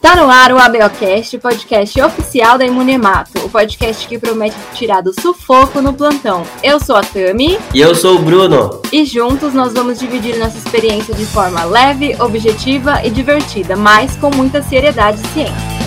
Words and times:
Tá 0.00 0.14
no 0.14 0.30
ar 0.30 0.52
o 0.52 0.58
ABOcast, 0.58 1.36
o 1.36 1.40
podcast 1.40 2.00
oficial 2.00 2.56
da 2.56 2.64
Imunemato, 2.64 3.44
o 3.44 3.50
podcast 3.50 4.06
que 4.06 4.16
promete 4.16 4.56
tirar 4.72 5.00
do 5.00 5.12
sufoco 5.12 5.82
no 5.82 5.92
plantão. 5.92 6.44
Eu 6.62 6.78
sou 6.78 6.94
a 6.94 7.02
Tami. 7.02 7.58
E 7.74 7.80
eu 7.80 7.96
sou 7.96 8.16
o 8.16 8.22
Bruno. 8.22 8.80
E 8.92 9.04
juntos 9.04 9.52
nós 9.54 9.72
vamos 9.72 9.98
dividir 9.98 10.38
nossa 10.38 10.56
experiência 10.56 11.12
de 11.12 11.26
forma 11.26 11.64
leve, 11.64 12.16
objetiva 12.20 13.04
e 13.04 13.10
divertida, 13.10 13.74
mas 13.74 14.14
com 14.16 14.30
muita 14.30 14.62
seriedade 14.62 15.20
e 15.20 15.26
ciência. 15.28 15.77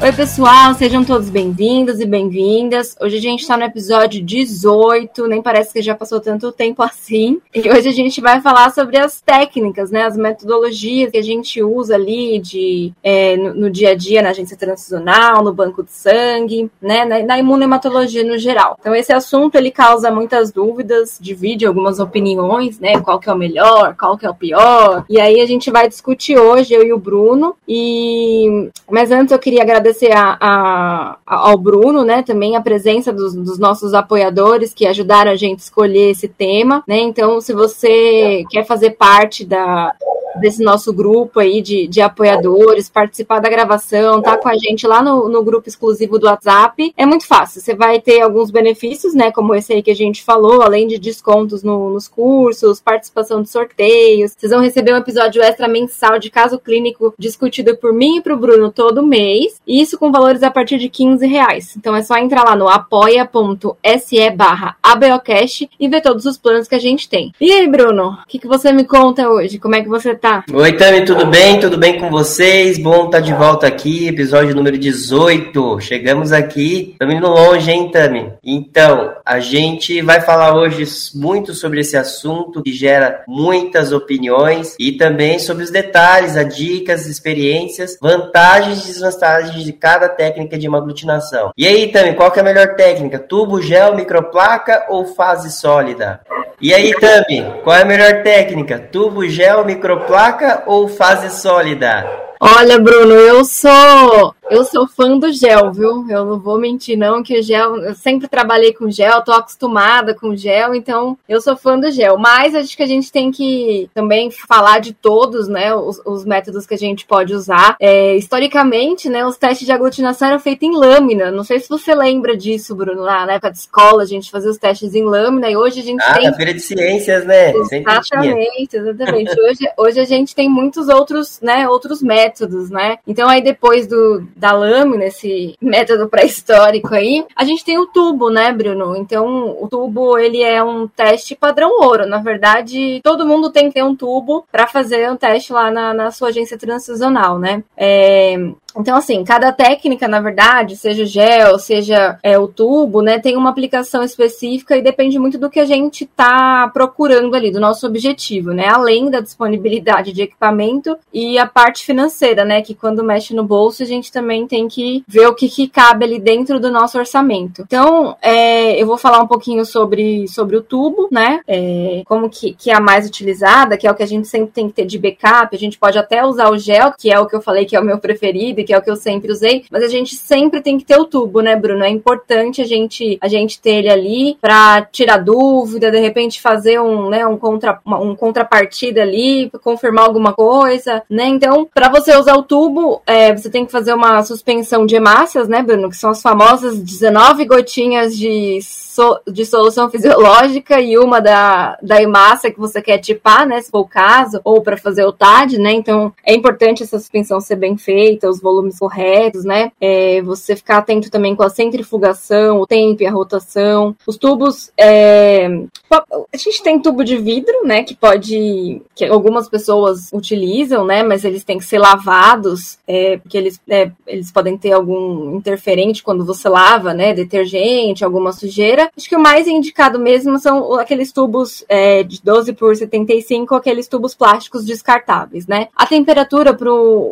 Oi, 0.00 0.12
pessoal, 0.12 0.74
sejam 0.74 1.04
todos 1.04 1.28
bem-vindos 1.28 1.98
e 1.98 2.06
bem-vindas. 2.06 2.94
Hoje 3.00 3.16
a 3.16 3.20
gente 3.20 3.40
está 3.40 3.56
no 3.56 3.64
episódio 3.64 4.24
18, 4.24 5.26
nem 5.26 5.42
parece 5.42 5.72
que 5.72 5.82
já 5.82 5.92
passou 5.92 6.20
tanto 6.20 6.52
tempo 6.52 6.84
assim. 6.84 7.40
E 7.52 7.68
hoje 7.68 7.88
a 7.88 7.92
gente 7.92 8.20
vai 8.20 8.40
falar 8.40 8.70
sobre 8.70 8.96
as 8.96 9.20
técnicas, 9.20 9.90
né, 9.90 10.04
as 10.04 10.16
metodologias 10.16 11.10
que 11.10 11.18
a 11.18 11.22
gente 11.22 11.60
usa 11.64 11.96
ali 11.96 12.38
de, 12.38 12.92
é, 13.02 13.36
no, 13.36 13.54
no, 13.54 13.70
dia 13.70 13.90
a 13.90 13.94
dia 13.96 14.22
na 14.22 14.28
agência 14.28 14.56
transicional, 14.56 15.42
no 15.42 15.52
banco 15.52 15.82
de 15.82 15.90
sangue, 15.90 16.70
né, 16.80 17.04
na, 17.04 17.20
na 17.24 17.38
imunematologia 17.40 18.22
no 18.22 18.38
geral. 18.38 18.76
Então 18.78 18.94
esse 18.94 19.12
assunto 19.12 19.56
ele 19.56 19.72
causa 19.72 20.12
muitas 20.12 20.52
dúvidas, 20.52 21.18
divide 21.20 21.66
algumas 21.66 21.98
opiniões, 21.98 22.78
né, 22.78 23.00
qual 23.00 23.18
que 23.18 23.28
é 23.28 23.32
o 23.32 23.36
melhor, 23.36 23.96
qual 23.98 24.16
que 24.16 24.24
é 24.24 24.30
o 24.30 24.34
pior. 24.34 25.04
E 25.10 25.20
aí 25.20 25.40
a 25.40 25.46
gente 25.46 25.72
vai 25.72 25.88
discutir 25.88 26.38
hoje 26.38 26.72
eu 26.72 26.84
e 26.84 26.92
o 26.92 26.98
Bruno. 26.98 27.56
E 27.66 28.70
mas 28.88 29.10
antes 29.10 29.32
eu 29.32 29.38
queria 29.40 29.62
agradecer 29.62 29.87
agradecer 29.88 30.12
a, 30.12 30.36
a, 30.40 31.18
ao 31.26 31.56
Bruno, 31.56 32.04
né, 32.04 32.22
também 32.22 32.56
a 32.56 32.60
presença 32.60 33.12
dos, 33.12 33.34
dos, 33.34 33.58
nossos 33.58 33.94
apoiadores 33.94 34.74
que 34.74 34.86
ajudaram 34.86 35.30
a 35.30 35.36
gente 35.36 35.58
a 35.58 35.62
escolher 35.62 36.10
esse 36.10 36.28
tema, 36.28 36.82
né, 36.86 36.98
então 36.98 37.40
se 37.40 37.52
você 37.52 38.44
quer 38.50 38.64
fazer 38.64 38.90
parte 38.90 39.44
da, 39.44 39.94
desse 40.40 40.62
nosso 40.62 40.92
grupo 40.92 41.40
aí 41.40 41.60
de, 41.60 41.86
de 41.86 42.00
apoiadores, 42.00 42.88
participar 42.88 43.40
da 43.40 43.48
gravação, 43.48 44.22
tá 44.22 44.36
com 44.36 44.48
a 44.48 44.56
gente 44.56 44.86
lá 44.86 45.02
no, 45.02 45.28
no 45.28 45.42
grupo 45.42 45.68
exclusivo 45.68 46.18
do 46.18 46.26
WhatsApp, 46.26 46.92
é 46.96 47.06
muito 47.06 47.26
fácil. 47.26 47.60
Você 47.60 47.74
vai 47.74 48.00
ter 48.00 48.20
alguns 48.20 48.50
benefícios, 48.50 49.14
né? 49.14 49.30
Como 49.30 49.54
esse 49.54 49.72
aí 49.72 49.82
que 49.82 49.90
a 49.90 49.96
gente 49.96 50.22
falou, 50.22 50.62
além 50.62 50.86
de 50.86 50.98
descontos 50.98 51.62
no, 51.62 51.90
nos 51.90 52.08
cursos, 52.08 52.80
participação 52.80 53.42
de 53.42 53.48
sorteios. 53.48 54.32
Vocês 54.36 54.52
vão 54.52 54.60
receber 54.60 54.92
um 54.92 54.98
episódio 54.98 55.42
extra 55.42 55.68
mensal 55.68 56.18
de 56.18 56.30
caso 56.30 56.58
clínico 56.58 57.14
discutido 57.18 57.76
por 57.76 57.92
mim 57.92 58.18
e 58.18 58.22
pro 58.22 58.36
Bruno 58.36 58.70
todo 58.70 59.06
mês. 59.06 59.60
E 59.66 59.80
isso 59.80 59.98
com 59.98 60.12
valores 60.12 60.42
a 60.42 60.50
partir 60.50 60.78
de 60.78 60.88
15 60.88 61.26
reais. 61.26 61.76
Então 61.76 61.94
é 61.94 62.02
só 62.02 62.16
entrar 62.16 62.44
lá 62.44 62.56
no 62.56 62.68
apoia.se 62.68 64.30
barra 64.30 64.76
ABOcast 64.82 65.68
e 65.78 65.88
ver 65.88 66.00
todos 66.00 66.24
os 66.24 66.38
planos 66.38 66.68
que 66.68 66.74
a 66.74 66.80
gente 66.80 67.08
tem. 67.08 67.32
E 67.40 67.52
aí, 67.52 67.68
Bruno, 67.68 68.10
o 68.10 68.28
que, 68.28 68.38
que 68.38 68.46
você 68.46 68.72
me 68.72 68.84
conta 68.84 69.28
hoje? 69.28 69.58
Como 69.58 69.74
é 69.74 69.82
que 69.82 69.88
você 69.88 70.14
tá? 70.14 70.27
Tá? 70.28 70.44
Oi, 70.52 70.72
Tami, 70.74 71.04
tudo 71.06 71.26
bem? 71.26 71.58
Tudo 71.58 71.78
bem 71.78 71.98
com 71.98 72.10
vocês? 72.10 72.78
Bom 72.78 73.06
estar 73.06 73.18
tá 73.18 73.20
de 73.20 73.32
volta 73.32 73.66
aqui, 73.66 74.08
episódio 74.08 74.54
número 74.54 74.76
18. 74.76 75.80
Chegamos 75.80 76.32
aqui, 76.32 76.90
estamos 76.92 77.14
indo 77.14 77.26
longe, 77.26 77.70
hein, 77.70 77.90
Tami? 77.90 78.34
Então, 78.44 79.14
a 79.24 79.40
gente 79.40 80.02
vai 80.02 80.20
falar 80.20 80.54
hoje 80.54 80.84
muito 81.14 81.54
sobre 81.54 81.80
esse 81.80 81.96
assunto 81.96 82.62
que 82.62 82.72
gera 82.72 83.24
muitas 83.26 83.90
opiniões 83.90 84.76
e 84.78 84.92
também 84.92 85.38
sobre 85.38 85.64
os 85.64 85.70
detalhes, 85.70 86.36
as 86.36 86.54
dicas, 86.54 87.06
experiências, 87.06 87.96
vantagens 88.00 88.84
e 88.84 88.88
desvantagens 88.88 89.64
de 89.64 89.72
cada 89.72 90.08
técnica 90.08 90.58
de 90.58 90.66
aglutinação. 90.66 91.52
E 91.56 91.66
aí, 91.66 91.90
Tami, 91.90 92.14
qual 92.14 92.30
é 92.36 92.40
a 92.40 92.44
melhor 92.44 92.74
técnica? 92.74 93.18
Tubo, 93.18 93.62
gel, 93.62 93.96
microplaca 93.96 94.86
ou 94.90 95.06
fase 95.06 95.50
sólida? 95.50 96.20
E 96.60 96.74
aí, 96.74 96.92
Tami, 96.92 97.60
qual 97.62 97.76
é 97.76 97.82
a 97.82 97.84
melhor 97.84 98.24
técnica? 98.24 98.80
Tubo, 98.80 99.24
gel, 99.28 99.64
microplaca 99.64 100.64
ou 100.66 100.88
fase 100.88 101.30
sólida? 101.30 102.04
Olha, 102.40 102.80
Bruno, 102.80 103.14
eu 103.14 103.44
sou 103.44 104.34
eu 104.50 104.64
sou 104.64 104.86
fã 104.86 105.16
do 105.18 105.32
gel, 105.32 105.72
viu? 105.72 106.06
Eu 106.08 106.24
não 106.24 106.38
vou 106.38 106.58
mentir, 106.58 106.96
não, 106.96 107.22
que 107.22 107.38
o 107.38 107.42
gel. 107.42 107.76
Eu 107.76 107.94
sempre 107.94 108.28
trabalhei 108.28 108.72
com 108.72 108.90
gel, 108.90 109.22
tô 109.22 109.32
acostumada 109.32 110.14
com 110.14 110.34
gel, 110.34 110.74
então 110.74 111.16
eu 111.28 111.40
sou 111.40 111.56
fã 111.56 111.78
do 111.78 111.90
gel. 111.90 112.18
Mas 112.18 112.54
acho 112.54 112.76
que 112.76 112.82
a 112.82 112.86
gente 112.86 113.12
tem 113.12 113.30
que 113.30 113.90
também 113.94 114.30
falar 114.30 114.80
de 114.80 114.92
todos, 114.92 115.48
né? 115.48 115.74
Os, 115.74 116.00
os 116.04 116.24
métodos 116.24 116.66
que 116.66 116.74
a 116.74 116.78
gente 116.78 117.06
pode 117.06 117.34
usar. 117.34 117.76
É, 117.80 118.16
historicamente, 118.16 119.08
né? 119.08 119.24
Os 119.24 119.36
testes 119.36 119.66
de 119.66 119.72
aglutinação 119.72 120.28
eram 120.28 120.40
feitos 120.40 120.68
em 120.68 120.74
lâmina. 120.74 121.30
Não 121.30 121.44
sei 121.44 121.58
se 121.58 121.68
você 121.68 121.94
lembra 121.94 122.36
disso, 122.36 122.74
Bruno. 122.74 123.02
Lá 123.02 123.26
na 123.26 123.34
época 123.34 123.50
de 123.50 123.58
escola, 123.58 124.02
a 124.02 124.06
gente 124.06 124.30
fazia 124.30 124.50
os 124.50 124.58
testes 124.58 124.94
em 124.94 125.04
lâmina 125.04 125.50
e 125.50 125.56
hoje 125.56 125.80
a 125.80 125.84
gente 125.84 126.02
ah, 126.02 126.14
tem. 126.14 126.26
Ah, 126.26 126.32
feira 126.32 126.54
de 126.54 126.60
ciências, 126.60 127.24
né? 127.24 127.52
Exatamente, 127.52 128.76
exatamente. 128.76 129.40
hoje, 129.40 129.70
hoje 129.76 130.00
a 130.00 130.04
gente 130.04 130.34
tem 130.34 130.48
muitos 130.48 130.88
outros, 130.88 131.40
né? 131.42 131.68
Outros 131.68 132.02
métodos, 132.02 132.70
né? 132.70 132.98
Então 133.06 133.28
aí 133.28 133.42
depois 133.42 133.86
do 133.86 134.26
da 134.38 134.52
lâmina, 134.52 135.04
esse 135.04 135.56
método 135.60 136.08
pré-histórico 136.08 136.94
aí, 136.94 137.24
a 137.34 137.44
gente 137.44 137.64
tem 137.64 137.78
o 137.78 137.86
tubo, 137.86 138.30
né, 138.30 138.52
Bruno? 138.52 138.96
Então, 138.96 139.56
o 139.60 139.68
tubo, 139.68 140.16
ele 140.16 140.42
é 140.42 140.62
um 140.62 140.86
teste 140.86 141.34
padrão 141.34 141.80
ouro. 141.80 142.06
Na 142.06 142.18
verdade, 142.18 143.00
todo 143.02 143.26
mundo 143.26 143.50
tem 143.50 143.68
que 143.68 143.74
ter 143.74 143.82
um 143.82 143.96
tubo 143.96 144.46
para 144.50 144.66
fazer 144.66 145.10
um 145.10 145.16
teste 145.16 145.52
lá 145.52 145.70
na, 145.70 145.92
na 145.92 146.10
sua 146.10 146.28
agência 146.28 146.56
transicional, 146.56 147.38
né? 147.38 147.64
É, 147.76 148.36
então, 148.76 148.96
assim, 148.96 149.24
cada 149.24 149.50
técnica, 149.50 150.06
na 150.06 150.20
verdade, 150.20 150.76
seja 150.76 151.04
gel, 151.04 151.58
seja 151.58 152.18
é, 152.22 152.38
o 152.38 152.46
tubo, 152.46 153.02
né, 153.02 153.18
tem 153.18 153.36
uma 153.36 153.50
aplicação 153.50 154.02
específica 154.02 154.76
e 154.76 154.82
depende 154.82 155.18
muito 155.18 155.38
do 155.38 155.50
que 155.50 155.58
a 155.58 155.64
gente 155.64 156.04
está 156.04 156.68
procurando 156.68 157.34
ali, 157.34 157.50
do 157.50 157.60
nosso 157.60 157.86
objetivo, 157.86 158.52
né? 158.52 158.68
Além 158.68 159.10
da 159.10 159.20
disponibilidade 159.20 160.12
de 160.12 160.22
equipamento 160.22 160.96
e 161.12 161.38
a 161.38 161.46
parte 161.46 161.84
financeira, 161.84 162.44
né? 162.44 162.62
Que 162.62 162.74
quando 162.74 163.02
mexe 163.02 163.34
no 163.34 163.42
bolso, 163.42 163.82
a 163.82 163.86
gente 163.86 164.12
também 164.12 164.46
tem 164.46 164.68
que 164.68 165.02
ver 165.08 165.26
o 165.26 165.34
que, 165.34 165.48
que 165.48 165.68
cabe 165.68 166.04
ali 166.04 166.20
dentro 166.20 166.60
do 166.60 166.70
nosso 166.70 166.98
orçamento. 166.98 167.62
Então, 167.62 168.16
é, 168.20 168.80
eu 168.80 168.86
vou 168.86 168.98
falar 168.98 169.20
um 169.20 169.26
pouquinho 169.26 169.64
sobre, 169.64 170.28
sobre 170.28 170.56
o 170.56 170.62
tubo, 170.62 171.08
né? 171.10 171.40
É, 171.46 172.02
como 172.06 172.28
que, 172.28 172.52
que 172.52 172.70
é 172.70 172.76
a 172.76 172.80
mais 172.80 173.06
utilizada, 173.06 173.76
que 173.76 173.86
é 173.86 173.90
o 173.90 173.94
que 173.94 174.02
a 174.02 174.06
gente 174.06 174.28
sempre 174.28 174.50
tem 174.50 174.68
que 174.68 174.74
ter 174.74 174.86
de 174.86 174.98
backup. 174.98 175.54
A 175.54 175.58
gente 175.58 175.78
pode 175.78 175.98
até 175.98 176.24
usar 176.24 176.50
o 176.50 176.58
gel, 176.58 176.92
que 176.96 177.10
é 177.10 177.18
o 177.18 177.26
que 177.26 177.34
eu 177.34 177.42
falei 177.42 177.64
que 177.64 177.74
é 177.74 177.80
o 177.80 177.84
meu 177.84 177.98
preferido 177.98 178.57
que 178.64 178.72
é 178.72 178.78
o 178.78 178.82
que 178.82 178.90
eu 178.90 178.96
sempre 178.96 179.30
usei, 179.30 179.64
mas 179.70 179.82
a 179.82 179.88
gente 179.88 180.14
sempre 180.14 180.60
tem 180.60 180.78
que 180.78 180.84
ter 180.84 180.98
o 180.98 181.04
tubo, 181.04 181.40
né, 181.40 181.56
Bruno? 181.56 181.84
É 181.84 181.88
importante 181.88 182.60
a 182.60 182.66
gente 182.66 183.18
a 183.20 183.28
gente 183.28 183.60
ter 183.60 183.76
ele 183.76 183.90
ali 183.90 184.38
para 184.40 184.82
tirar 184.82 185.18
dúvida, 185.18 185.90
de 185.90 185.98
repente 185.98 186.40
fazer 186.40 186.80
um, 186.80 187.08
né, 187.08 187.26
um 187.26 187.36
contra 187.36 187.80
um 187.86 188.14
contrapartida 188.14 189.02
ali, 189.02 189.50
confirmar 189.62 190.04
alguma 190.04 190.32
coisa, 190.32 191.02
né? 191.08 191.26
Então, 191.26 191.68
para 191.72 191.88
você 191.88 192.16
usar 192.16 192.34
o 192.34 192.42
tubo, 192.42 193.02
é, 193.06 193.34
você 193.36 193.50
tem 193.50 193.66
que 193.66 193.72
fazer 193.72 193.92
uma 193.92 194.22
suspensão 194.22 194.86
de 194.86 194.96
hemácias, 194.96 195.48
né, 195.48 195.62
Bruno? 195.62 195.88
Que 195.90 195.96
são 195.96 196.10
as 196.10 196.22
famosas 196.22 196.78
19 196.78 197.44
gotinhas 197.44 198.16
de 198.16 198.60
de 199.30 199.44
solução 199.44 199.88
fisiológica 199.90 200.80
e 200.80 200.98
uma 200.98 201.20
da, 201.20 201.78
da 201.82 202.02
hemácia 202.02 202.50
que 202.50 202.58
você 202.58 202.82
quer 202.82 202.98
tipar, 202.98 203.46
né, 203.46 203.60
se 203.60 203.70
for 203.70 203.80
o 203.80 203.88
caso, 203.88 204.40
ou 204.44 204.60
para 204.60 204.76
fazer 204.76 205.04
o 205.04 205.12
TAD, 205.12 205.58
né? 205.58 205.72
Então, 205.72 206.12
é 206.24 206.34
importante 206.34 206.82
essa 206.82 206.98
suspensão 206.98 207.40
ser 207.40 207.56
bem 207.56 207.76
feita, 207.76 208.28
os 208.28 208.40
volumes 208.48 208.78
corretos, 208.78 209.44
né? 209.44 209.70
É, 209.80 210.22
você 210.22 210.56
ficar 210.56 210.78
atento 210.78 211.10
também 211.10 211.36
com 211.36 211.42
a 211.42 211.50
centrifugação, 211.50 212.60
o 212.60 212.66
tempo 212.66 213.02
e 213.02 213.06
a 213.06 213.12
rotação. 213.12 213.94
Os 214.06 214.16
tubos, 214.16 214.72
é... 214.76 215.46
a 215.90 216.36
gente 216.36 216.62
tem 216.62 216.80
tubo 216.80 217.04
de 217.04 217.18
vidro, 217.18 217.64
né? 217.64 217.82
Que 217.82 217.94
pode, 217.94 218.82
que 218.94 219.04
algumas 219.04 219.48
pessoas 219.48 220.10
utilizam, 220.12 220.84
né? 220.84 221.02
Mas 221.02 221.24
eles 221.24 221.44
têm 221.44 221.58
que 221.58 221.64
ser 221.64 221.78
lavados, 221.78 222.78
é, 222.86 223.18
porque 223.18 223.36
eles, 223.36 223.60
é, 223.68 223.90
eles 224.06 224.32
podem 224.32 224.56
ter 224.56 224.72
algum 224.72 225.36
interferente 225.36 226.02
quando 226.02 226.24
você 226.24 226.48
lava, 226.48 226.94
né? 226.94 227.12
Detergente, 227.12 228.04
alguma 228.04 228.32
sujeira. 228.32 228.90
Acho 228.96 229.08
que 229.08 229.16
o 229.16 229.20
mais 229.20 229.46
indicado 229.46 229.98
mesmo 229.98 230.38
são 230.38 230.74
aqueles 230.74 231.12
tubos 231.12 231.64
é, 231.68 232.02
de 232.02 232.22
12 232.22 232.52
por 232.54 232.74
75, 232.74 233.54
aqueles 233.54 233.88
tubos 233.88 234.14
plásticos 234.14 234.64
descartáveis, 234.64 235.46
né? 235.46 235.68
A 235.76 235.86
temperatura 235.86 236.56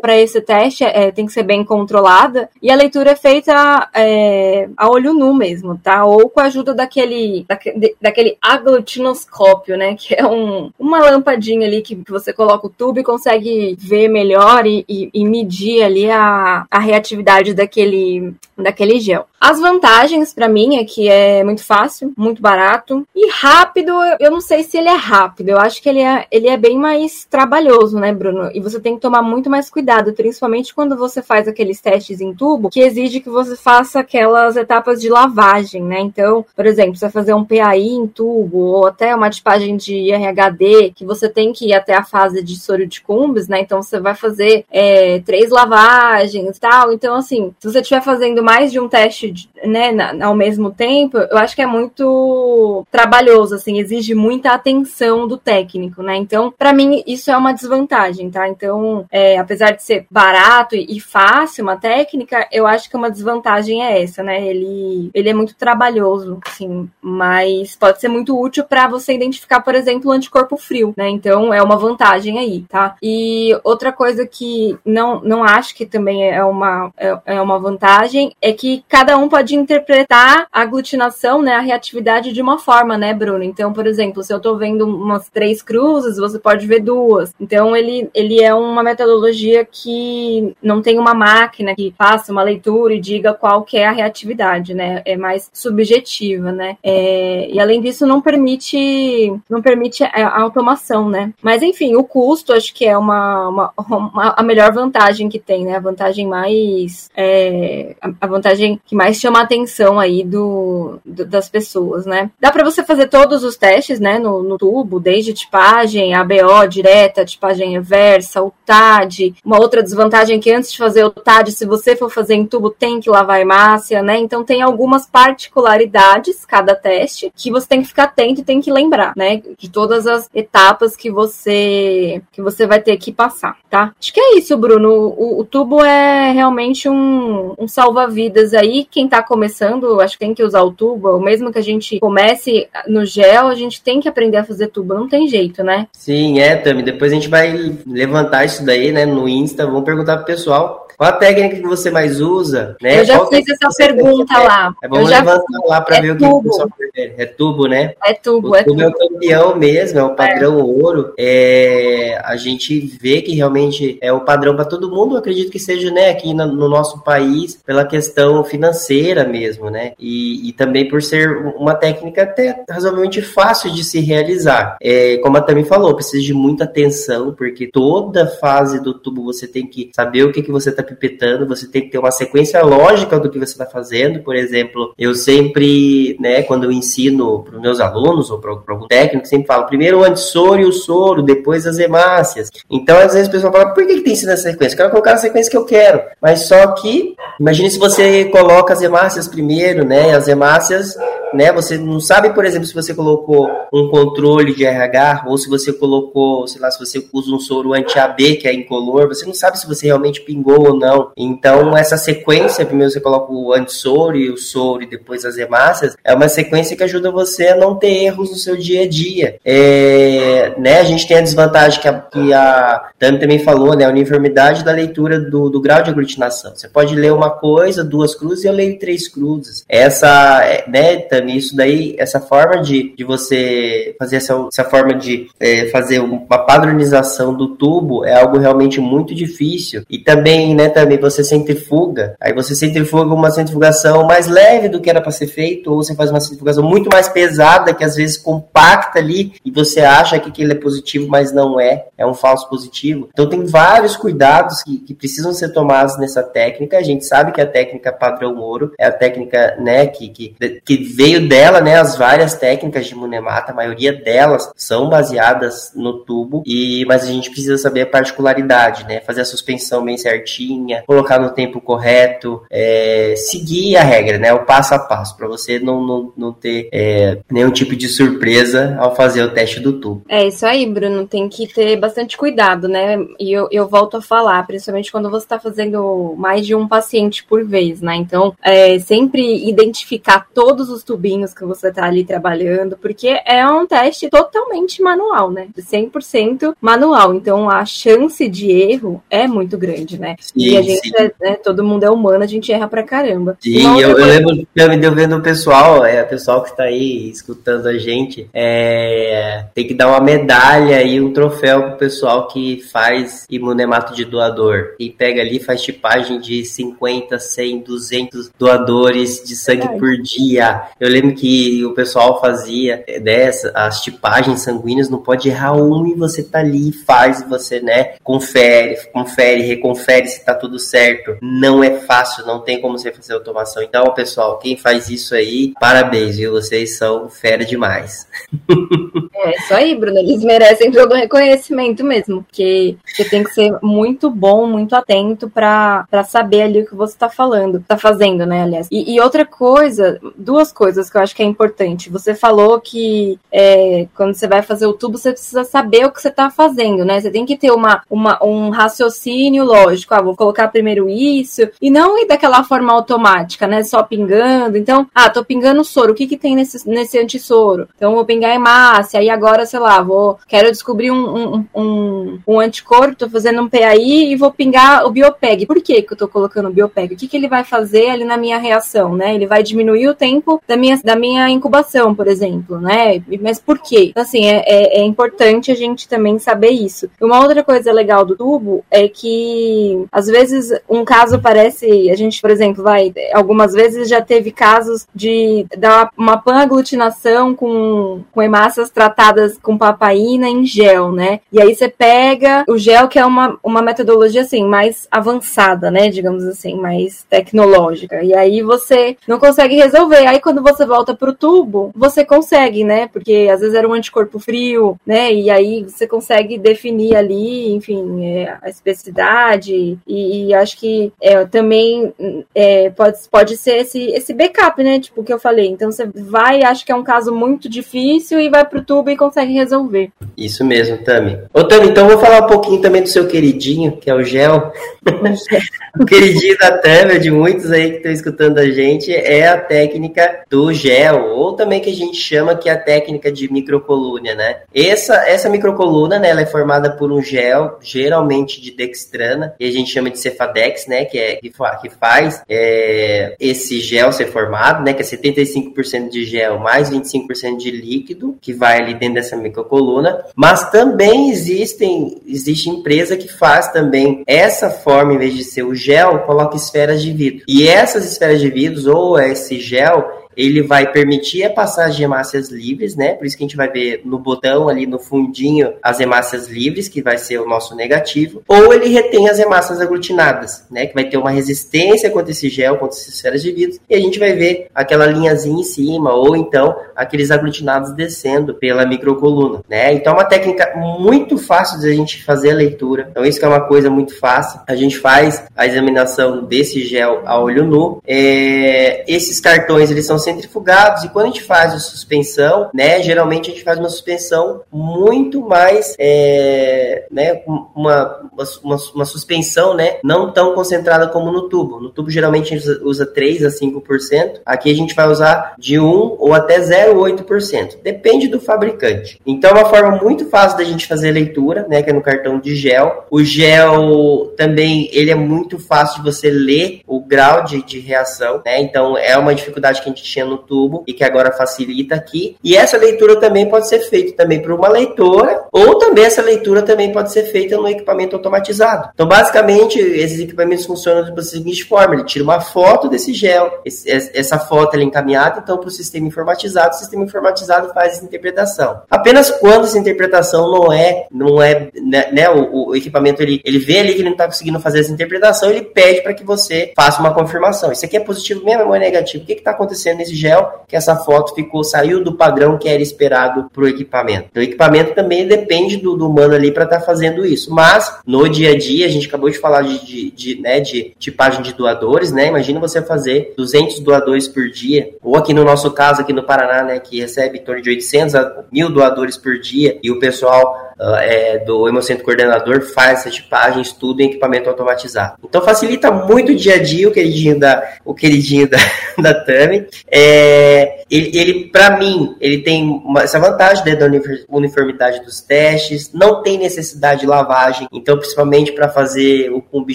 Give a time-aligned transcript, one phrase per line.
[0.00, 4.68] para esse teste é, tem que ser bem controlada, e a leitura é feita é,
[4.76, 6.04] a olho nu mesmo, tá?
[6.04, 9.94] Ou com a ajuda daquele, daquele, daquele aglutinoscópio, né?
[9.94, 14.66] Que é um, uma lampadinha ali que, você coloca o tubo e consegue ver melhor
[14.66, 19.26] e, e, e medir ali a, a reatividade daquele, daquele gel.
[19.40, 23.92] As vantagens para mim é que é muito fácil, muito barato e rápido.
[24.18, 26.78] Eu não sei se ele é rápido, eu acho que ele é, ele é bem
[26.78, 28.50] mais trabalhoso, né, Bruno?
[28.54, 32.20] E você tem que tomar muito mais cuidado, principalmente quando você você faz aqueles testes
[32.20, 36.00] em tubo que exige que você faça aquelas etapas de lavagem, né?
[36.00, 40.92] Então, por exemplo, você fazer um PAI em tubo ou até uma tipagem de RHD,
[40.94, 43.60] que você tem que ir até a fase de soro de cumbres, né?
[43.60, 46.92] Então você vai fazer é, três lavagens e tal.
[46.92, 49.90] Então, assim, se você estiver fazendo mais de um teste, né,
[50.22, 56.02] ao mesmo tempo, eu acho que é muito trabalhoso, assim, exige muita atenção do técnico,
[56.02, 56.16] né?
[56.16, 58.48] Então, para mim, isso é uma desvantagem, tá?
[58.48, 63.84] Então, é, apesar de ser barato e fácil uma técnica, eu acho que uma desvantagem
[63.84, 64.46] é essa, né?
[64.46, 69.74] Ele, ele é muito trabalhoso, assim, mas pode ser muito útil para você identificar, por
[69.74, 71.08] exemplo, o anticorpo frio, né?
[71.08, 72.96] Então, é uma vantagem aí, tá?
[73.02, 78.34] E outra coisa que não, não acho que também é uma, é, é uma vantagem
[78.40, 83.14] é que cada um pode interpretar a aglutinação, né, a reatividade de uma forma, né,
[83.14, 83.42] Bruno?
[83.42, 87.34] Então, por exemplo, se eu tô vendo umas três cruzes, você pode ver duas.
[87.40, 92.94] Então, ele, ele é uma metodologia que não tem uma máquina que faça uma leitura
[92.94, 95.02] e diga qual que é a reatividade, né?
[95.04, 96.76] É mais subjetiva, né?
[96.82, 101.32] É, e além disso, não permite não permite a automação, né?
[101.42, 105.64] Mas enfim, o custo acho que é uma, uma, uma a melhor vantagem que tem,
[105.64, 105.76] né?
[105.76, 111.48] A vantagem mais é, a vantagem que mais chama a atenção aí do, do das
[111.48, 112.30] pessoas, né?
[112.40, 114.18] Dá para você fazer todos os testes, né?
[114.18, 119.34] No, no tubo, desde tipagem, ABO direta, tipagem reversa, o TAD.
[119.44, 122.70] Uma outra desvantagem que antes de fazer o TAD, se você for fazer em tubo,
[122.70, 124.18] tem que lavar a hemácia, né?
[124.18, 128.70] Então tem algumas particularidades cada teste que você tem que ficar atento e tem que
[128.70, 129.42] lembrar, né?
[129.58, 133.92] De todas as etapas que você que você vai ter que passar, tá?
[134.00, 134.90] Acho que é isso, Bruno.
[135.16, 138.86] O, o tubo é realmente um, um salva-vidas aí.
[138.90, 141.20] Quem tá começando, acho que tem que usar o tubo.
[141.20, 144.94] Mesmo que a gente comece no gel, a gente tem que aprender a fazer tubo.
[144.94, 145.86] Não tem jeito, né?
[145.92, 146.82] Sim, é, Tami.
[146.82, 149.66] Depois a gente vai levantar isso daí, né, no Insta.
[149.66, 153.00] Vamos perguntar pro pessoal qual a técnica que você mais usa, né?
[153.00, 154.74] Eu já Qual fiz essa pergunta lá.
[154.82, 156.38] É, vamos levantar lá para É ver o que tubo.
[156.38, 157.14] o pessoal prefere.
[157.18, 157.92] É tubo, né?
[158.02, 158.82] É tubo, O é tubo tubo.
[158.82, 161.12] é o campeão mesmo, é o padrão ouro.
[161.18, 163.65] É, a gente vê que realmente
[164.00, 167.02] é o padrão para todo mundo, eu acredito que seja né, aqui no, no nosso
[167.02, 169.92] país, pela questão financeira mesmo, né?
[169.98, 174.76] E, e também por ser uma técnica até razoavelmente fácil de se realizar.
[174.80, 179.46] É, como a Tami falou, precisa de muita atenção, porque toda fase do tubo você
[179.46, 182.62] tem que saber o que, que você está pipetando, você tem que ter uma sequência
[182.62, 184.20] lógica do que você está fazendo.
[184.20, 188.86] Por exemplo, eu sempre, né, quando eu ensino para os meus alunos ou para algum
[188.86, 192.50] técnico, sempre falo primeiro o antissoro e o soro, depois as hemácias.
[192.70, 194.74] Então, às vezes o pessoal fala, por que, que tem isso nessa sequência?
[194.74, 196.02] Eu quero colocar na sequência que eu quero.
[196.20, 200.14] Mas só que, imagine se você coloca as hemácias primeiro, né?
[200.14, 200.96] As hemácias,
[201.32, 201.52] né?
[201.52, 205.72] Você não sabe, por exemplo, se você colocou um controle de RH ou se você
[205.72, 209.58] colocou, sei lá, se você usa um soro anti-AB, que é incolor, você não sabe
[209.58, 211.10] se você realmente pingou ou não.
[211.16, 215.96] Então, essa sequência, primeiro você coloca o antissoro e o soro e depois as hemácias,
[216.04, 219.38] é uma sequência que ajuda você a não ter erros no seu dia a dia.
[219.44, 223.84] É, né, a gente tem a desvantagem que a, que a Tami também falou, né,
[223.84, 226.52] a uniformidade da leitura do, do grau de aglutinação.
[226.54, 229.64] Você pode ler uma coisa, duas cruzes, e eu leio três cruzes.
[229.68, 234.94] Essa, é, né, Tami, isso daí, essa forma de, de você fazer essa, essa forma
[234.94, 239.82] de é, fazer uma padronização do tubo é algo realmente muito difícil.
[239.88, 244.90] E também, né, também você centrifuga, aí você centrifuga uma centrifugação mais leve do que
[244.90, 248.16] era para ser feito, ou você faz uma centrifugação muito mais pesada, que às vezes
[248.16, 252.48] compacta ali, e você acha que aquilo é positivo, mas não é, é um falso
[252.48, 253.08] positivo.
[253.12, 256.78] Então tem vários cuidados que, que precisam ser tomados nessa técnica.
[256.78, 260.76] A gente sabe que a técnica padrão ouro é a técnica, né, que, que, que
[260.76, 266.42] veio dela, né, as várias técnicas de Munemata, a maioria delas são baseadas no tubo,
[266.46, 271.18] e mas a gente precisa saber a particularidade, né, fazer a suspensão bem certinha, colocar
[271.18, 275.84] no tempo correto, é, seguir a regra, né, o passo a passo, para você não,
[275.84, 280.02] não, não ter é, nenhum tipo de surpresa ao fazer o teste do tubo.
[280.08, 281.06] É isso aí, Bruno.
[281.06, 282.96] Tem que ter bastante cuidado, né?
[283.18, 287.24] E eu, eu volto a falar, principalmente quando você está fazendo mais de um paciente
[287.24, 287.96] por vez, né?
[287.96, 293.66] Então, é, sempre identificar todos os tubinhos que você está ali trabalhando, porque é um
[293.66, 295.48] teste totalmente manual, né?
[295.56, 297.14] 100% manual.
[297.14, 300.16] Então, a chance de erro é muito grande, né?
[300.34, 303.36] e Sim, a gente, é, né, todo mundo é humano, a gente erra pra caramba.
[303.40, 306.64] Sim, eu, eu lembro também de eu vendo o pessoal, é, o pessoal que tá
[306.64, 312.28] aí escutando a gente, é, tem que dar uma medalha e um troféu pro pessoal
[312.28, 314.74] que faz imunemato de doador.
[314.78, 319.78] E pega ali, faz tipagem de 50, 100, 200 doadores de sangue Verdade.
[319.78, 320.62] por dia.
[320.80, 325.84] Eu Eu lembro que o pessoal fazia dessa, as tipagens sanguíneas, não pode errar um
[325.84, 331.16] e você tá ali, faz, você, né, confere, confere, reconfere se tá tudo certo.
[331.20, 333.64] Não é fácil, não tem como você fazer automação.
[333.64, 336.30] Então, pessoal, quem faz isso aí, parabéns, viu?
[336.30, 338.06] Vocês são fera demais.
[339.18, 339.98] É isso aí, Bruno.
[339.98, 345.28] Eles merecem todo o reconhecimento mesmo, porque você tem que ser muito bom, muito atento
[345.28, 348.68] para saber ali o que você tá falando, tá fazendo, né, aliás.
[348.70, 351.90] E, e, outra coisa, duas coisas que eu acho que é importante.
[351.90, 356.00] Você falou que é, quando você vai fazer o tubo, você precisa saber o que
[356.00, 357.00] você tá fazendo, né?
[357.00, 359.94] Você tem que ter uma, uma, um raciocínio lógico.
[359.94, 363.62] Ah, vou colocar primeiro isso, e não ir daquela forma automática, né?
[363.62, 364.56] Só pingando.
[364.56, 365.92] Então, ah, tô pingando soro.
[365.92, 367.68] O que que tem nesse, nesse antissoro?
[367.76, 369.00] Então, vou pingar hemácia.
[369.00, 370.18] Aí agora, sei lá, vou.
[370.26, 374.90] Quero descobrir um, um, um, um anticorpo, tô fazendo um PAI e vou pingar o
[374.90, 375.46] biopeg.
[375.46, 376.94] Por que que eu tô colocando o biopeg?
[376.94, 379.14] O que que ele vai fazer ali na minha reação, né?
[379.14, 383.02] Ele vai diminuir o tempo da minha, da minha incubação, por exemplo, né?
[383.20, 383.88] Mas por quê?
[383.90, 386.88] Então, assim, é, é, é importante a gente também saber isso.
[387.00, 391.90] Uma outra coisa legal do tubo é que, às vezes, um caso parece.
[391.90, 392.92] A gente, por exemplo, vai.
[393.12, 400.28] Algumas vezes já teve casos de dar uma pan-aglutinação com, com hemácias tratadas com papaina
[400.28, 401.20] em gel, né?
[401.32, 405.88] E aí você pega o gel, que é uma, uma metodologia, assim, mais avançada, né?
[405.88, 408.02] Digamos assim, mais tecnológica.
[408.02, 410.06] E aí você não consegue resolver.
[410.06, 412.88] Aí quando você volta pro tubo, você consegue, né?
[412.88, 415.12] Porque às vezes era um anticorpo frio, né?
[415.12, 419.78] E aí você consegue definir ali, enfim, é, a especificidade.
[419.86, 421.92] E, e, acho que é, também
[422.34, 424.78] é, pode, pode ser esse, esse backup, né?
[424.78, 425.48] Tipo, que eu falei.
[425.48, 428.96] Então você vai, acho que é um caso muito difícil e vai pro tubo e
[428.96, 429.90] consegue resolver.
[430.16, 431.18] Isso mesmo, Tami.
[431.32, 434.52] Ô, Tami, então vou falar um pouquinho também do seu queridinho, que é o gel.
[435.78, 440.24] o queridinho da Tami, de muitos aí que estão escutando a gente, é a técnica
[440.28, 444.38] do gel, ou também que a gente chama que é a técnica de microcolúnia, né?
[444.52, 449.52] Essa, essa microcoluna, né, ela é formada por um gel, geralmente de dextrana, e a
[449.52, 454.64] gente chama de cefadex, né, que é que, que faz é, esse gel ser formado,
[454.64, 459.14] né, que é 75% de gel mais 25% de líquido, que vai ali dentro dessa
[459.14, 465.42] microcoluna, mas também existem, existe empresa que faz também essa forma, em vez de ser
[465.42, 467.24] o gel, coloca esferas de vidro.
[467.28, 472.30] E essas esferas de vidro, ou esse gel, ele vai permitir a passagem de hemácias
[472.30, 472.94] livres, né?
[472.94, 476.68] Por isso que a gente vai ver no botão ali no fundinho as hemácias livres,
[476.68, 480.66] que vai ser o nosso negativo, ou ele retém as hemácias aglutinadas, né?
[480.66, 483.80] Que vai ter uma resistência contra esse gel, contra essas esferas de vidro, e a
[483.80, 489.72] gente vai ver aquela linhazinha em cima, ou então aqueles aglutinados descendo pela microcoluna, né?
[489.72, 492.88] Então é uma técnica muito fácil de a gente fazer a leitura.
[492.90, 494.40] Então isso que é uma coisa muito fácil.
[494.46, 497.82] A gente faz a examinação desse gel a olho nu.
[497.86, 498.84] É...
[498.86, 503.34] Esses cartões eles são centrifugados e quando a gente faz a suspensão, né, geralmente a
[503.34, 508.08] gente faz uma suspensão muito mais, é, né, uma,
[508.42, 511.60] uma, uma, suspensão, né, não tão concentrada como no tubo.
[511.60, 515.58] No tubo geralmente a gente usa 3 a 5%, aqui a gente vai usar de
[515.58, 519.00] 1 ou até 0,8%, depende do fabricante.
[519.04, 522.20] Então é uma forma muito fácil da gente fazer leitura, né, que é no cartão
[522.20, 522.86] de gel.
[522.90, 528.22] O gel também, ele é muito fácil de você ler o grau de, de reação,
[528.24, 531.74] né, então é uma dificuldade que a gente tinha no tubo e que agora facilita
[531.74, 532.16] aqui.
[532.22, 536.42] E essa leitura também pode ser feita também por uma leitora ou também essa leitura
[536.42, 538.70] também pode ser feita no equipamento automatizado.
[538.74, 543.70] Então, basicamente, esses equipamentos funcionam da seguinte forma: ele tira uma foto desse gel, esse,
[543.70, 548.62] essa foto é encaminhada então para o sistema informatizado, o sistema informatizado faz essa interpretação.
[548.70, 553.38] Apenas quando essa interpretação não é, não é, né, né o, o, equipamento ele, ele
[553.38, 556.52] vê ali que ele não está conseguindo fazer essa interpretação, ele pede para que você
[556.54, 557.52] faça uma confirmação.
[557.52, 559.04] Isso aqui é positivo mesmo ou é negativo?
[559.04, 563.28] O que está acontecendo gel que essa foto ficou, saiu do padrão que era esperado
[563.32, 564.08] para o equipamento.
[564.10, 567.32] Então, o equipamento também depende do, do humano ali para estar tá fazendo isso.
[567.32, 570.74] Mas, no dia a dia, a gente acabou de falar de, de, de, né, de
[570.78, 572.08] tipagem de doadores, né?
[572.08, 576.42] Imagina você fazer 200 doadores por dia, ou aqui no nosso caso, aqui no Paraná,
[576.42, 580.45] né, que recebe em torno de 800 a 1000 doadores por dia, e o pessoal
[580.58, 584.96] é, do Hemocentro Coordenador faz essa tipagem, estuda em equipamento automatizado.
[585.04, 588.38] Então facilita muito o dia a dia o queridinho da, o queridinho da,
[588.78, 589.46] da Tami.
[589.70, 593.66] É, ele, ele para mim, ele tem uma, essa vantagem né, da
[594.08, 599.54] uniformidade dos testes, não tem necessidade de lavagem, então principalmente para fazer o cumbi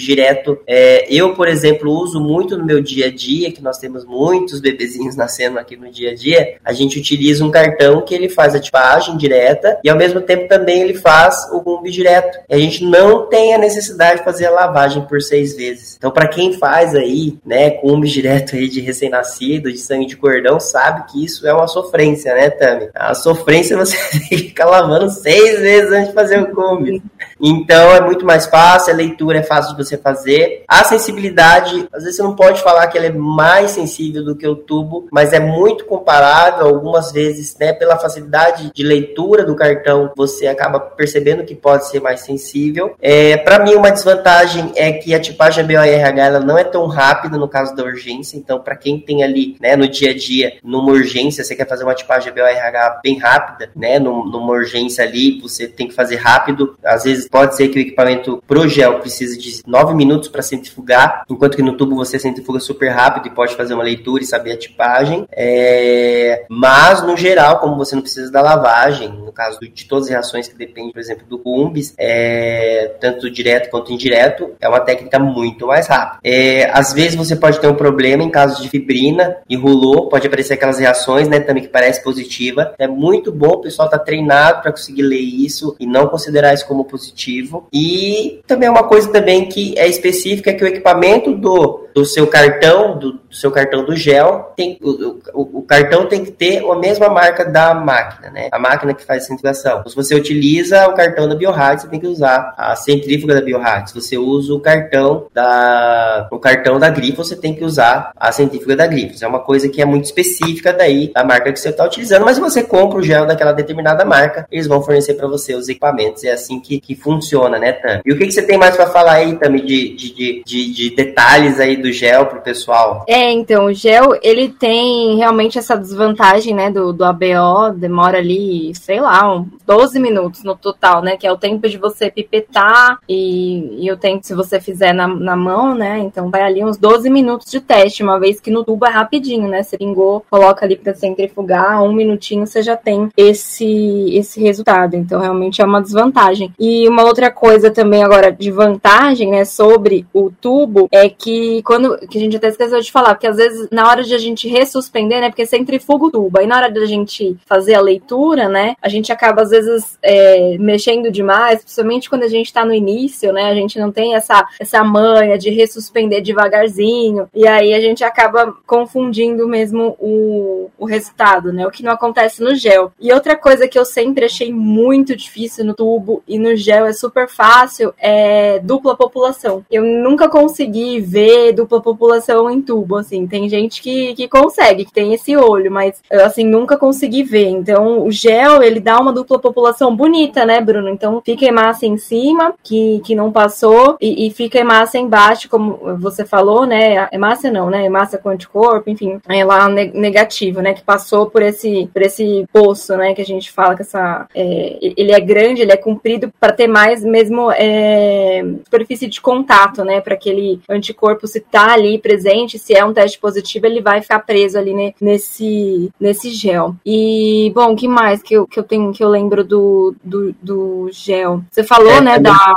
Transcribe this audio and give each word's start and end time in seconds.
direto. 0.00 0.58
É, 0.66 1.06
eu, 1.12 1.34
por 1.34 1.48
exemplo, 1.48 1.90
uso 1.90 2.20
muito 2.20 2.56
no 2.56 2.64
meu 2.64 2.80
dia 2.80 3.06
a 3.06 3.10
dia, 3.10 3.52
que 3.52 3.62
nós 3.62 3.78
temos 3.78 4.04
muitos 4.04 4.60
bebezinhos 4.60 5.14
nascendo 5.16 5.58
aqui 5.58 5.76
no 5.76 5.90
dia 5.90 6.12
a 6.12 6.14
dia, 6.14 6.56
a 6.64 6.72
gente 6.72 6.98
utiliza 6.98 7.44
um 7.44 7.50
cartão 7.50 8.02
que 8.02 8.14
ele 8.14 8.28
faz 8.28 8.54
a 8.54 8.60
tipagem 8.60 9.16
direta 9.16 9.78
e 9.84 9.90
ao 9.90 9.96
mesmo 9.96 10.20
tempo 10.20 10.48
também 10.48 10.82
ele 10.82 10.91
ele 10.92 10.98
faz 10.98 11.48
o 11.52 11.60
gumbi 11.60 11.90
direto. 11.90 12.38
E 12.48 12.54
a 12.54 12.58
gente 12.58 12.84
não 12.84 13.26
tem 13.26 13.54
a 13.54 13.58
necessidade 13.58 14.18
de 14.18 14.24
fazer 14.24 14.46
a 14.46 14.50
lavagem 14.50 15.04
por 15.06 15.20
seis 15.20 15.56
vezes. 15.56 15.96
Então, 15.96 16.10
para 16.10 16.28
quem 16.28 16.52
faz 16.52 16.94
aí, 16.94 17.38
né, 17.44 17.70
gumbi 17.70 18.08
direto 18.08 18.54
aí 18.54 18.68
de 18.68 18.80
recém-nascido, 18.80 19.72
de 19.72 19.78
sangue 19.78 20.06
de 20.06 20.16
cordão, 20.16 20.60
sabe 20.60 21.10
que 21.10 21.24
isso 21.24 21.46
é 21.46 21.52
uma 21.52 21.66
sofrência, 21.66 22.34
né, 22.34 22.50
Tami? 22.50 22.90
A 22.94 23.14
sofrência 23.14 23.76
você 23.76 23.96
tem 24.12 24.28
que 24.28 24.38
ficar 24.38 24.66
lavando 24.66 25.10
seis 25.10 25.60
vezes 25.60 25.92
antes 25.92 26.08
de 26.08 26.14
fazer 26.14 26.40
o 26.40 26.54
cume. 26.54 27.02
Então 27.42 27.90
é 27.90 28.00
muito 28.00 28.24
mais 28.24 28.46
fácil, 28.46 28.92
a 28.92 28.96
leitura 28.96 29.40
é 29.40 29.42
fácil 29.42 29.76
de 29.76 29.84
você 29.84 29.98
fazer. 29.98 30.62
A 30.68 30.84
sensibilidade, 30.84 31.88
às 31.92 32.04
vezes 32.04 32.16
você 32.16 32.22
não 32.22 32.36
pode 32.36 32.62
falar 32.62 32.86
que 32.86 32.96
ela 32.96 33.08
é 33.08 33.12
mais 33.12 33.72
sensível 33.72 34.24
do 34.24 34.36
que 34.36 34.46
o 34.46 34.54
tubo, 34.54 35.08
mas 35.10 35.32
é 35.32 35.40
muito 35.40 35.84
comparável. 35.84 36.66
Algumas 36.66 37.10
vezes, 37.10 37.56
né, 37.58 37.72
pela 37.72 37.98
facilidade 37.98 38.70
de 38.72 38.82
leitura 38.84 39.44
do 39.44 39.56
cartão, 39.56 40.12
você 40.16 40.46
acaba 40.46 40.78
percebendo 40.78 41.44
que 41.44 41.54
pode 41.54 41.88
ser 41.88 42.00
mais 42.00 42.20
sensível. 42.20 42.94
É, 43.00 43.36
Para 43.38 43.58
mim, 43.58 43.74
uma 43.74 43.90
desvantagem 43.90 44.72
é 44.76 44.92
que 44.92 45.12
a 45.12 45.18
tipagem 45.18 45.66
BORH 45.66 46.20
ela 46.20 46.38
não 46.38 46.56
é 46.56 46.62
tão 46.62 46.86
rápida 46.86 47.36
no 47.36 47.48
caso 47.48 47.74
da 47.74 47.82
urgência. 47.82 48.36
Então, 48.36 48.60
para 48.60 48.76
quem 48.76 49.00
tem 49.00 49.24
ali, 49.24 49.56
né, 49.60 49.74
no 49.74 49.88
dia 49.88 50.10
a 50.10 50.16
dia, 50.16 50.54
numa 50.62 50.92
urgência, 50.92 51.42
você 51.42 51.56
quer 51.56 51.68
fazer 51.68 51.82
uma 51.82 51.94
tipagem 51.94 52.32
BORH 52.32 53.00
bem 53.02 53.18
rápida, 53.18 53.70
né, 53.74 53.98
numa 53.98 54.52
urgência 54.52 55.04
ali, 55.04 55.40
você 55.40 55.66
tem 55.66 55.88
que 55.88 55.94
fazer 55.94 56.16
rápido. 56.16 56.76
Às 56.84 57.02
vezes 57.02 57.28
pode 57.32 57.56
ser 57.56 57.68
que 57.68 57.78
o 57.78 57.80
equipamento 57.80 58.42
pro 58.46 58.68
gel 58.68 59.00
precise 59.00 59.38
de 59.38 59.62
9 59.66 59.94
minutos 59.94 60.28
para 60.28 60.42
centrifugar, 60.42 61.24
enquanto 61.30 61.56
que 61.56 61.62
no 61.62 61.78
tubo 61.78 61.96
você 61.96 62.18
centrifuga 62.18 62.60
super 62.60 62.90
rápido 62.90 63.26
e 63.26 63.30
pode 63.30 63.56
fazer 63.56 63.72
uma 63.72 63.82
leitura 63.82 64.22
e 64.22 64.26
saber 64.26 64.52
a 64.52 64.56
tipagem. 64.58 65.26
É... 65.32 66.44
Mas, 66.50 67.02
no 67.02 67.16
geral, 67.16 67.58
como 67.58 67.76
você 67.76 67.94
não 67.94 68.02
precisa 68.02 68.30
da 68.30 68.42
lavagem, 68.42 69.08
no 69.08 69.32
caso 69.32 69.58
de 69.60 69.86
todas 69.86 70.04
as 70.04 70.10
reações 70.10 70.46
que 70.46 70.54
dependem, 70.54 70.92
por 70.92 71.00
exemplo, 71.00 71.26
do 71.26 71.38
cumbis, 71.38 71.94
é... 71.96 72.94
tanto 73.00 73.30
direto 73.30 73.70
quanto 73.70 73.92
indireto, 73.92 74.50
é 74.60 74.68
uma 74.68 74.80
técnica 74.80 75.18
muito 75.18 75.66
mais 75.66 75.86
rápida. 75.86 76.20
É... 76.22 76.70
Às 76.70 76.92
vezes 76.92 77.14
você 77.14 77.34
pode 77.34 77.58
ter 77.58 77.66
um 77.66 77.74
problema 77.74 78.22
em 78.22 78.30
caso 78.30 78.62
de 78.62 78.68
fibrina 78.68 79.38
e 79.48 79.56
rulou, 79.56 80.10
pode 80.10 80.26
aparecer 80.26 80.52
aquelas 80.52 80.78
reações, 80.78 81.28
né, 81.28 81.40
também 81.40 81.62
que 81.62 81.70
parece 81.70 82.04
positiva. 82.04 82.74
É 82.78 82.86
muito 82.86 83.32
bom 83.32 83.52
o 83.52 83.60
pessoal 83.62 83.88
tá 83.88 83.98
treinado 83.98 84.60
para 84.60 84.70
conseguir 84.70 85.02
ler 85.02 85.20
isso 85.20 85.74
e 85.80 85.86
não 85.86 86.08
considerar 86.08 86.52
isso 86.52 86.66
como 86.66 86.84
positivo 86.84 87.21
E 87.72 88.40
também 88.46 88.68
uma 88.68 88.84
coisa 88.84 89.10
também 89.10 89.48
que 89.48 89.78
é 89.78 89.88
específica 89.88 90.50
é 90.50 90.54
que 90.54 90.64
o 90.64 90.66
equipamento 90.66 91.34
do, 91.34 91.86
do 91.94 92.04
seu 92.04 92.26
cartão, 92.26 92.98
do, 92.98 93.12
do 93.12 93.34
seu 93.34 93.50
cartão 93.50 93.84
do 93.84 93.94
gel, 93.94 94.52
tem, 94.56 94.78
o, 94.82 95.20
o, 95.34 95.58
o, 95.58 95.62
cartão 95.62 96.06
tem 96.06 96.24
que 96.24 96.30
ter 96.30 96.64
a 96.64 96.74
mesma 96.74 97.08
marca 97.08 97.44
da 97.44 97.74
máquina, 97.74 98.30
né? 98.30 98.48
A 98.52 98.58
máquina 98.58 98.94
que 98.94 99.04
faz 99.04 99.24
a 99.24 99.26
centrifugação. 99.26 99.82
Se 99.86 99.94
você 99.94 100.14
utiliza 100.14 100.86
o 100.88 100.94
cartão 100.94 101.28
da 101.28 101.34
BioHard, 101.34 101.80
você 101.80 101.88
tem 101.88 102.00
que 102.00 102.06
usar 102.06 102.54
a 102.56 102.74
centrífuga 102.76 103.34
da 103.34 103.40
BioHard. 103.40 103.90
Se 103.90 103.94
você 103.94 104.16
usa 104.18 104.52
o 104.54 104.60
cartão 104.60 105.26
da 105.32 106.28
o 106.30 106.38
cartão 106.38 106.78
da 106.78 106.88
Grifo, 106.88 107.24
você 107.24 107.36
tem 107.36 107.54
que 107.54 107.64
usar 107.64 108.12
a 108.16 108.32
centrífuga 108.32 108.76
da 108.76 108.86
Grifo. 108.86 109.22
É 109.22 109.28
uma 109.28 109.40
coisa 109.40 109.68
que 109.68 109.80
é 109.80 109.84
muito 109.84 110.04
específica 110.04 110.72
daí 110.72 111.12
da 111.12 111.24
marca 111.24 111.52
que 111.52 111.60
você 111.60 111.68
está 111.68 111.84
utilizando, 111.84 112.24
mas 112.24 112.36
se 112.36 112.40
você 112.40 112.62
compra 112.62 112.98
o 112.98 113.02
gel 113.02 113.26
daquela 113.26 113.52
determinada 113.52 114.04
marca, 114.04 114.46
eles 114.50 114.66
vão 114.66 114.82
fornecer 114.82 115.14
para 115.14 115.26
você 115.26 115.54
os 115.54 115.68
equipamentos. 115.68 116.24
É 116.24 116.32
assim 116.32 116.60
que, 116.60 116.80
que 116.80 116.94
funciona, 116.94 117.58
né, 117.58 117.72
Tam? 117.72 118.00
E 118.04 118.12
o 118.12 118.18
que, 118.18 118.26
que 118.26 118.32
você 118.32 118.42
tem 118.42 118.58
mais 118.58 118.76
para 118.76 118.86
falar 118.86 119.14
aí, 119.14 119.36
Tam, 119.36 119.52
de, 119.52 119.94
de, 119.94 120.42
de, 120.44 120.72
de, 120.72 120.96
detalhes 120.96 121.60
aí 121.60 121.76
do 121.82 121.92
gel 121.92 122.26
pro 122.26 122.40
pessoal? 122.40 123.04
É, 123.08 123.30
então, 123.30 123.66
o 123.66 123.74
gel, 123.74 124.18
ele 124.22 124.48
tem 124.48 125.16
realmente 125.16 125.58
essa 125.58 125.76
desvantagem, 125.76 126.54
né, 126.54 126.70
do, 126.70 126.92
do 126.92 127.04
ABO, 127.04 127.72
demora 127.76 128.18
ali, 128.18 128.74
sei 128.74 129.00
lá, 129.00 129.34
uns 129.34 129.48
12 129.66 129.98
minutos 130.00 130.42
no 130.44 130.56
total, 130.56 131.02
né, 131.02 131.16
que 131.16 131.26
é 131.26 131.32
o 131.32 131.36
tempo 131.36 131.68
de 131.68 131.76
você 131.76 132.10
pipetar 132.10 132.98
e, 133.08 133.84
e 133.84 133.90
o 133.90 133.96
tempo 133.96 134.24
se 134.24 134.34
você 134.34 134.60
fizer 134.60 134.92
na, 134.92 135.06
na 135.06 135.36
mão, 135.36 135.74
né, 135.74 135.98
então 135.98 136.30
vai 136.30 136.42
ali 136.42 136.64
uns 136.64 136.76
12 136.76 137.10
minutos 137.10 137.50
de 137.50 137.60
teste, 137.60 138.02
uma 138.02 138.18
vez 138.18 138.40
que 138.40 138.50
no 138.50 138.64
tubo 138.64 138.86
é 138.86 138.90
rapidinho, 138.90 139.48
né, 139.48 139.62
você 139.62 139.76
pingou, 139.76 140.24
coloca 140.30 140.64
ali 140.64 140.76
para 140.76 140.94
centrifugar, 140.94 141.82
um 141.82 141.92
minutinho 141.92 142.46
você 142.46 142.62
já 142.62 142.76
tem 142.76 143.08
esse, 143.16 144.16
esse 144.16 144.40
resultado, 144.40 144.94
então 144.94 145.20
realmente 145.20 145.60
é 145.60 145.64
uma 145.64 145.82
desvantagem. 145.82 146.52
E 146.58 146.88
uma 146.88 147.04
outra 147.04 147.30
coisa 147.30 147.70
também 147.70 148.02
agora 148.02 148.30
de 148.30 148.50
vantagem, 148.50 149.30
né, 149.30 149.44
sobre 149.44 150.06
o 150.12 150.30
tubo 150.30 150.88
é 150.90 151.08
que 151.08 151.62
quando 151.72 151.96
que 152.06 152.18
a 152.18 152.20
gente 152.20 152.36
até 152.36 152.48
esqueceu 152.48 152.80
de 152.80 152.92
falar, 152.92 153.14
porque 153.14 153.26
às 153.26 153.38
vezes 153.38 153.66
na 153.70 153.88
hora 153.88 154.02
de 154.02 154.14
a 154.14 154.18
gente 154.18 154.46
ressuspender, 154.46 155.22
né, 155.22 155.30
porque 155.30 155.46
centrifuga 155.46 156.04
o 156.04 156.10
tubo, 156.10 156.38
aí 156.38 156.46
na 156.46 156.56
hora 156.56 156.70
da 156.70 156.84
gente 156.84 157.34
fazer 157.46 157.74
a 157.74 157.80
leitura, 157.80 158.46
né, 158.46 158.74
a 158.82 158.90
gente 158.90 159.10
acaba 159.10 159.40
às 159.40 159.48
vezes 159.48 159.98
é, 160.02 160.58
mexendo 160.58 161.10
demais, 161.10 161.62
principalmente 161.62 162.10
quando 162.10 162.24
a 162.24 162.28
gente 162.28 162.44
está 162.44 162.62
no 162.62 162.74
início, 162.74 163.32
né, 163.32 163.44
a 163.44 163.54
gente 163.54 163.78
não 163.78 163.90
tem 163.90 164.14
essa 164.14 164.46
essa 164.60 164.84
manha 164.84 165.38
de 165.38 165.48
ressuspender 165.48 166.20
devagarzinho, 166.22 167.26
e 167.34 167.48
aí 167.48 167.72
a 167.72 167.80
gente 167.80 168.04
acaba 168.04 168.54
confundindo 168.66 169.48
mesmo 169.48 169.96
o, 169.98 170.70
o 170.78 170.84
resultado, 170.84 171.54
né, 171.54 171.66
o 171.66 171.70
que 171.70 171.82
não 171.82 171.92
acontece 171.92 172.42
no 172.42 172.54
gel. 172.54 172.92
E 173.00 173.10
outra 173.14 173.34
coisa 173.34 173.66
que 173.66 173.78
eu 173.78 173.86
sempre 173.86 174.26
achei 174.26 174.52
muito 174.52 175.16
difícil 175.16 175.64
no 175.64 175.72
tubo 175.72 176.22
e 176.28 176.38
no 176.38 176.54
gel 176.54 176.84
é 176.84 176.92
super 176.92 177.30
fácil 177.30 177.94
é 177.98 178.58
dupla 178.58 178.94
população. 178.94 179.64
Eu 179.70 179.82
nunca 179.82 180.28
consegui 180.28 181.00
ver 181.00 181.54
dupla 181.62 181.80
população 181.80 182.50
em 182.50 182.60
tubo, 182.60 182.96
assim. 182.96 183.26
Tem 183.26 183.48
gente 183.48 183.80
que, 183.80 184.14
que 184.14 184.28
consegue, 184.28 184.84
que 184.84 184.92
tem 184.92 185.14
esse 185.14 185.36
olho, 185.36 185.70
mas 185.70 186.02
assim, 186.10 186.44
nunca 186.44 186.76
consegui 186.76 187.22
ver. 187.22 187.48
Então, 187.48 188.04
o 188.04 188.10
gel, 188.10 188.62
ele 188.62 188.80
dá 188.80 188.98
uma 188.98 189.12
dupla 189.12 189.38
população 189.38 189.94
bonita, 189.94 190.44
né, 190.44 190.60
Bruno? 190.60 190.88
Então, 190.88 191.22
fica 191.24 191.46
hemácia 191.46 191.86
em 191.86 191.96
cima, 191.96 192.54
que, 192.62 193.00
que 193.04 193.14
não 193.14 193.30
passou, 193.30 193.96
e, 194.00 194.26
e 194.26 194.30
fica 194.30 194.58
hemácia 194.58 194.98
embaixo, 194.98 195.48
como 195.48 195.78
você 195.98 196.24
falou, 196.24 196.66
né? 196.66 197.08
Hemácia 197.12 197.50
não, 197.50 197.70
né? 197.70 197.84
Hemácia 197.84 198.18
com 198.18 198.28
anticorpo, 198.28 198.90
enfim, 198.90 199.20
é 199.28 199.44
lá 199.44 199.68
negativo, 199.68 200.60
né? 200.60 200.74
Que 200.74 200.82
passou 200.82 201.26
por 201.26 201.42
esse, 201.42 201.88
por 201.92 202.02
esse 202.02 202.46
poço, 202.52 202.96
né? 202.96 203.14
Que 203.14 203.22
a 203.22 203.26
gente 203.26 203.50
fala 203.50 203.74
que 203.74 203.82
essa. 203.82 204.26
É, 204.34 204.78
ele 204.80 205.12
é 205.12 205.20
grande, 205.20 205.62
ele 205.62 205.72
é 205.72 205.76
comprido 205.76 206.32
para 206.40 206.52
ter 206.52 206.66
mais 206.66 207.04
mesmo 207.04 207.50
é, 207.52 208.42
superfície 208.64 209.06
de 209.06 209.20
contato, 209.20 209.84
né? 209.84 210.00
Para 210.00 210.14
aquele 210.14 210.60
anticorpo 210.68 211.26
se 211.26 211.40
tá 211.52 211.70
ali 211.72 211.98
presente, 211.98 212.58
se 212.58 212.74
é 212.74 212.82
um 212.82 212.94
teste 212.94 213.18
positivo, 213.18 213.66
ele 213.66 213.82
vai 213.82 214.00
ficar 214.00 214.20
preso 214.20 214.58
ali 214.58 214.72
né, 214.72 214.94
nesse, 214.98 215.90
nesse 216.00 216.30
gel. 216.30 216.74
E, 216.84 217.52
bom, 217.54 217.72
o 217.72 217.76
que 217.76 217.86
mais 217.86 218.22
que 218.22 218.32
eu, 218.32 218.46
que 218.46 218.58
eu 218.58 218.64
tenho 218.64 218.90
que 218.90 219.04
eu 219.04 219.08
lembro 219.08 219.44
do, 219.44 219.94
do, 220.02 220.34
do 220.42 220.88
gel? 220.90 221.42
Você 221.50 221.62
falou, 221.62 221.92
é, 221.92 222.00
né, 222.00 222.18
da. 222.18 222.56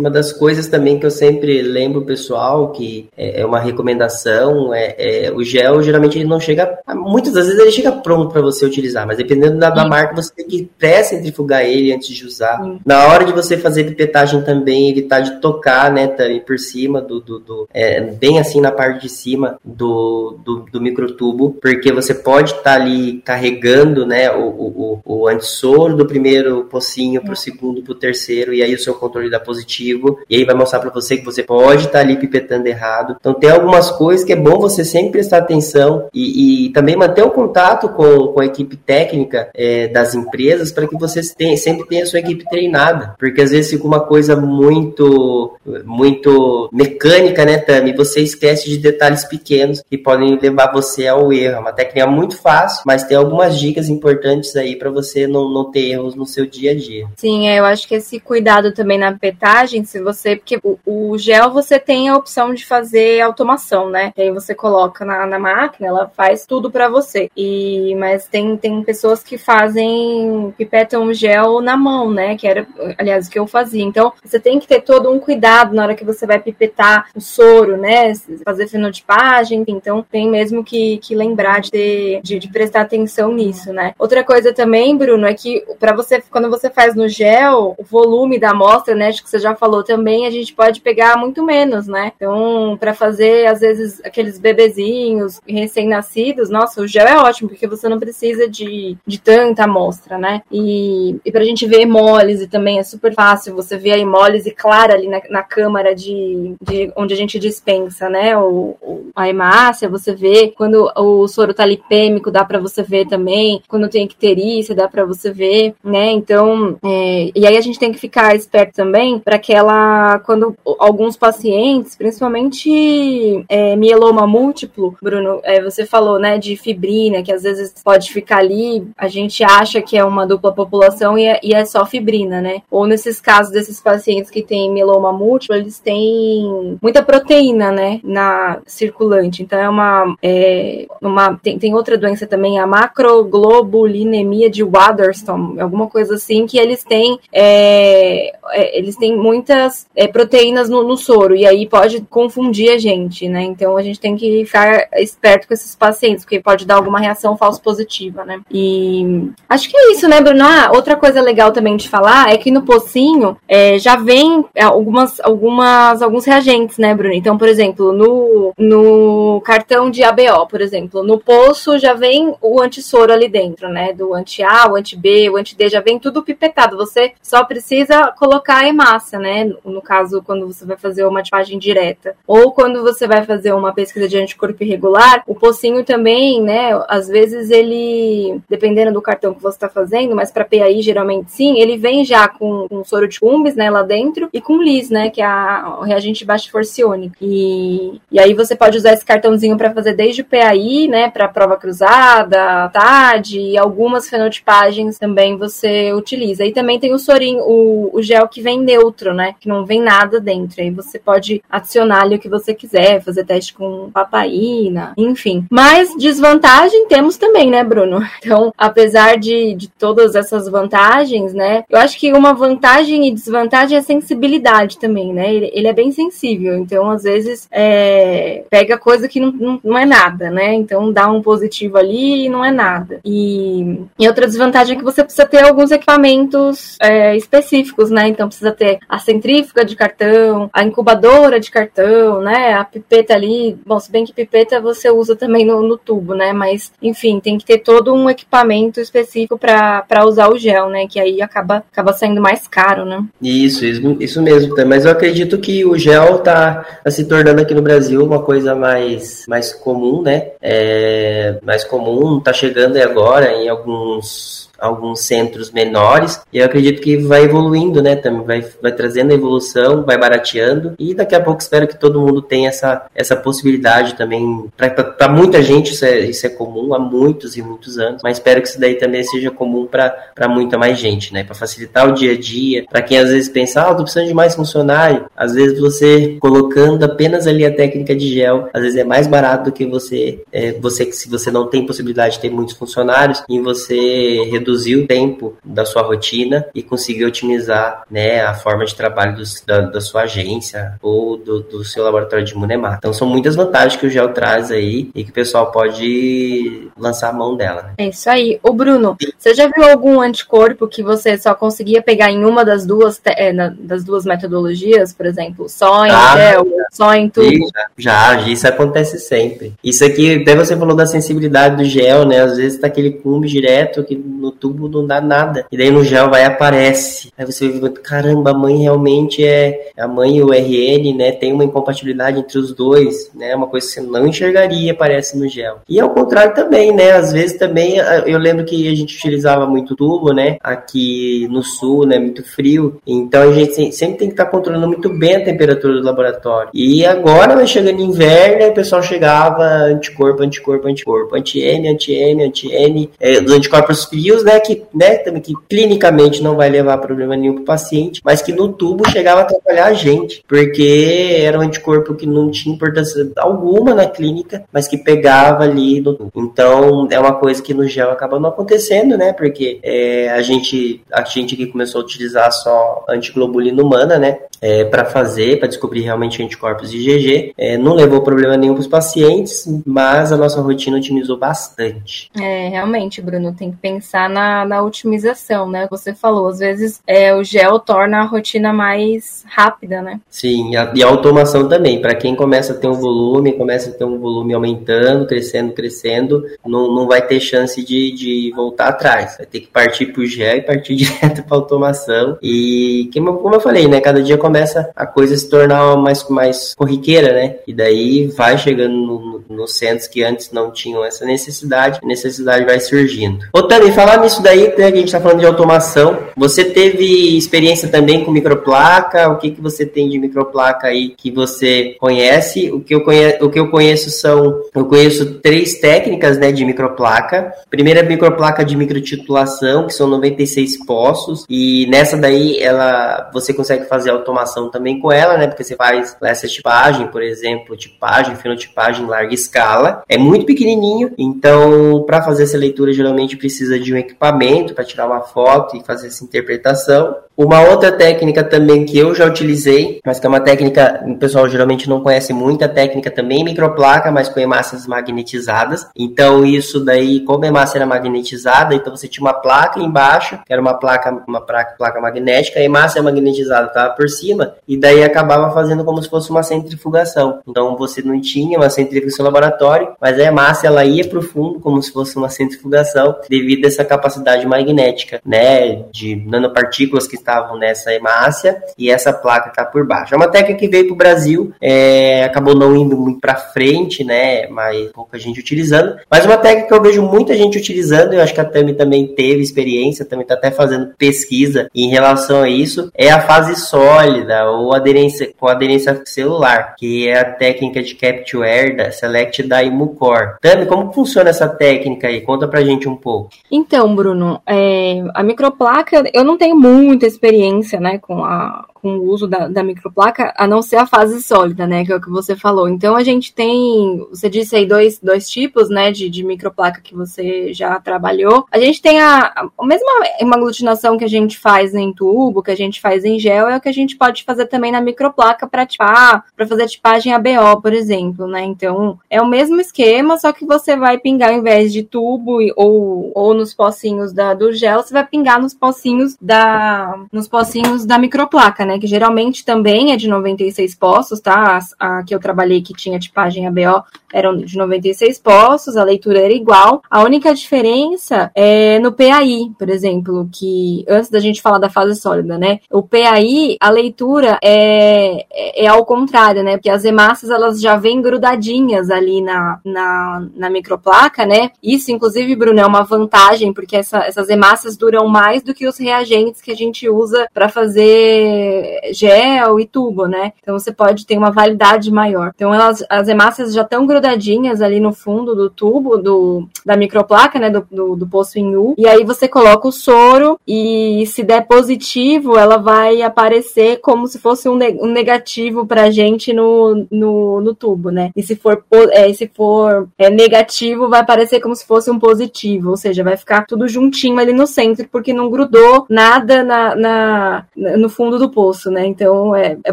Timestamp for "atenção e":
35.38-36.66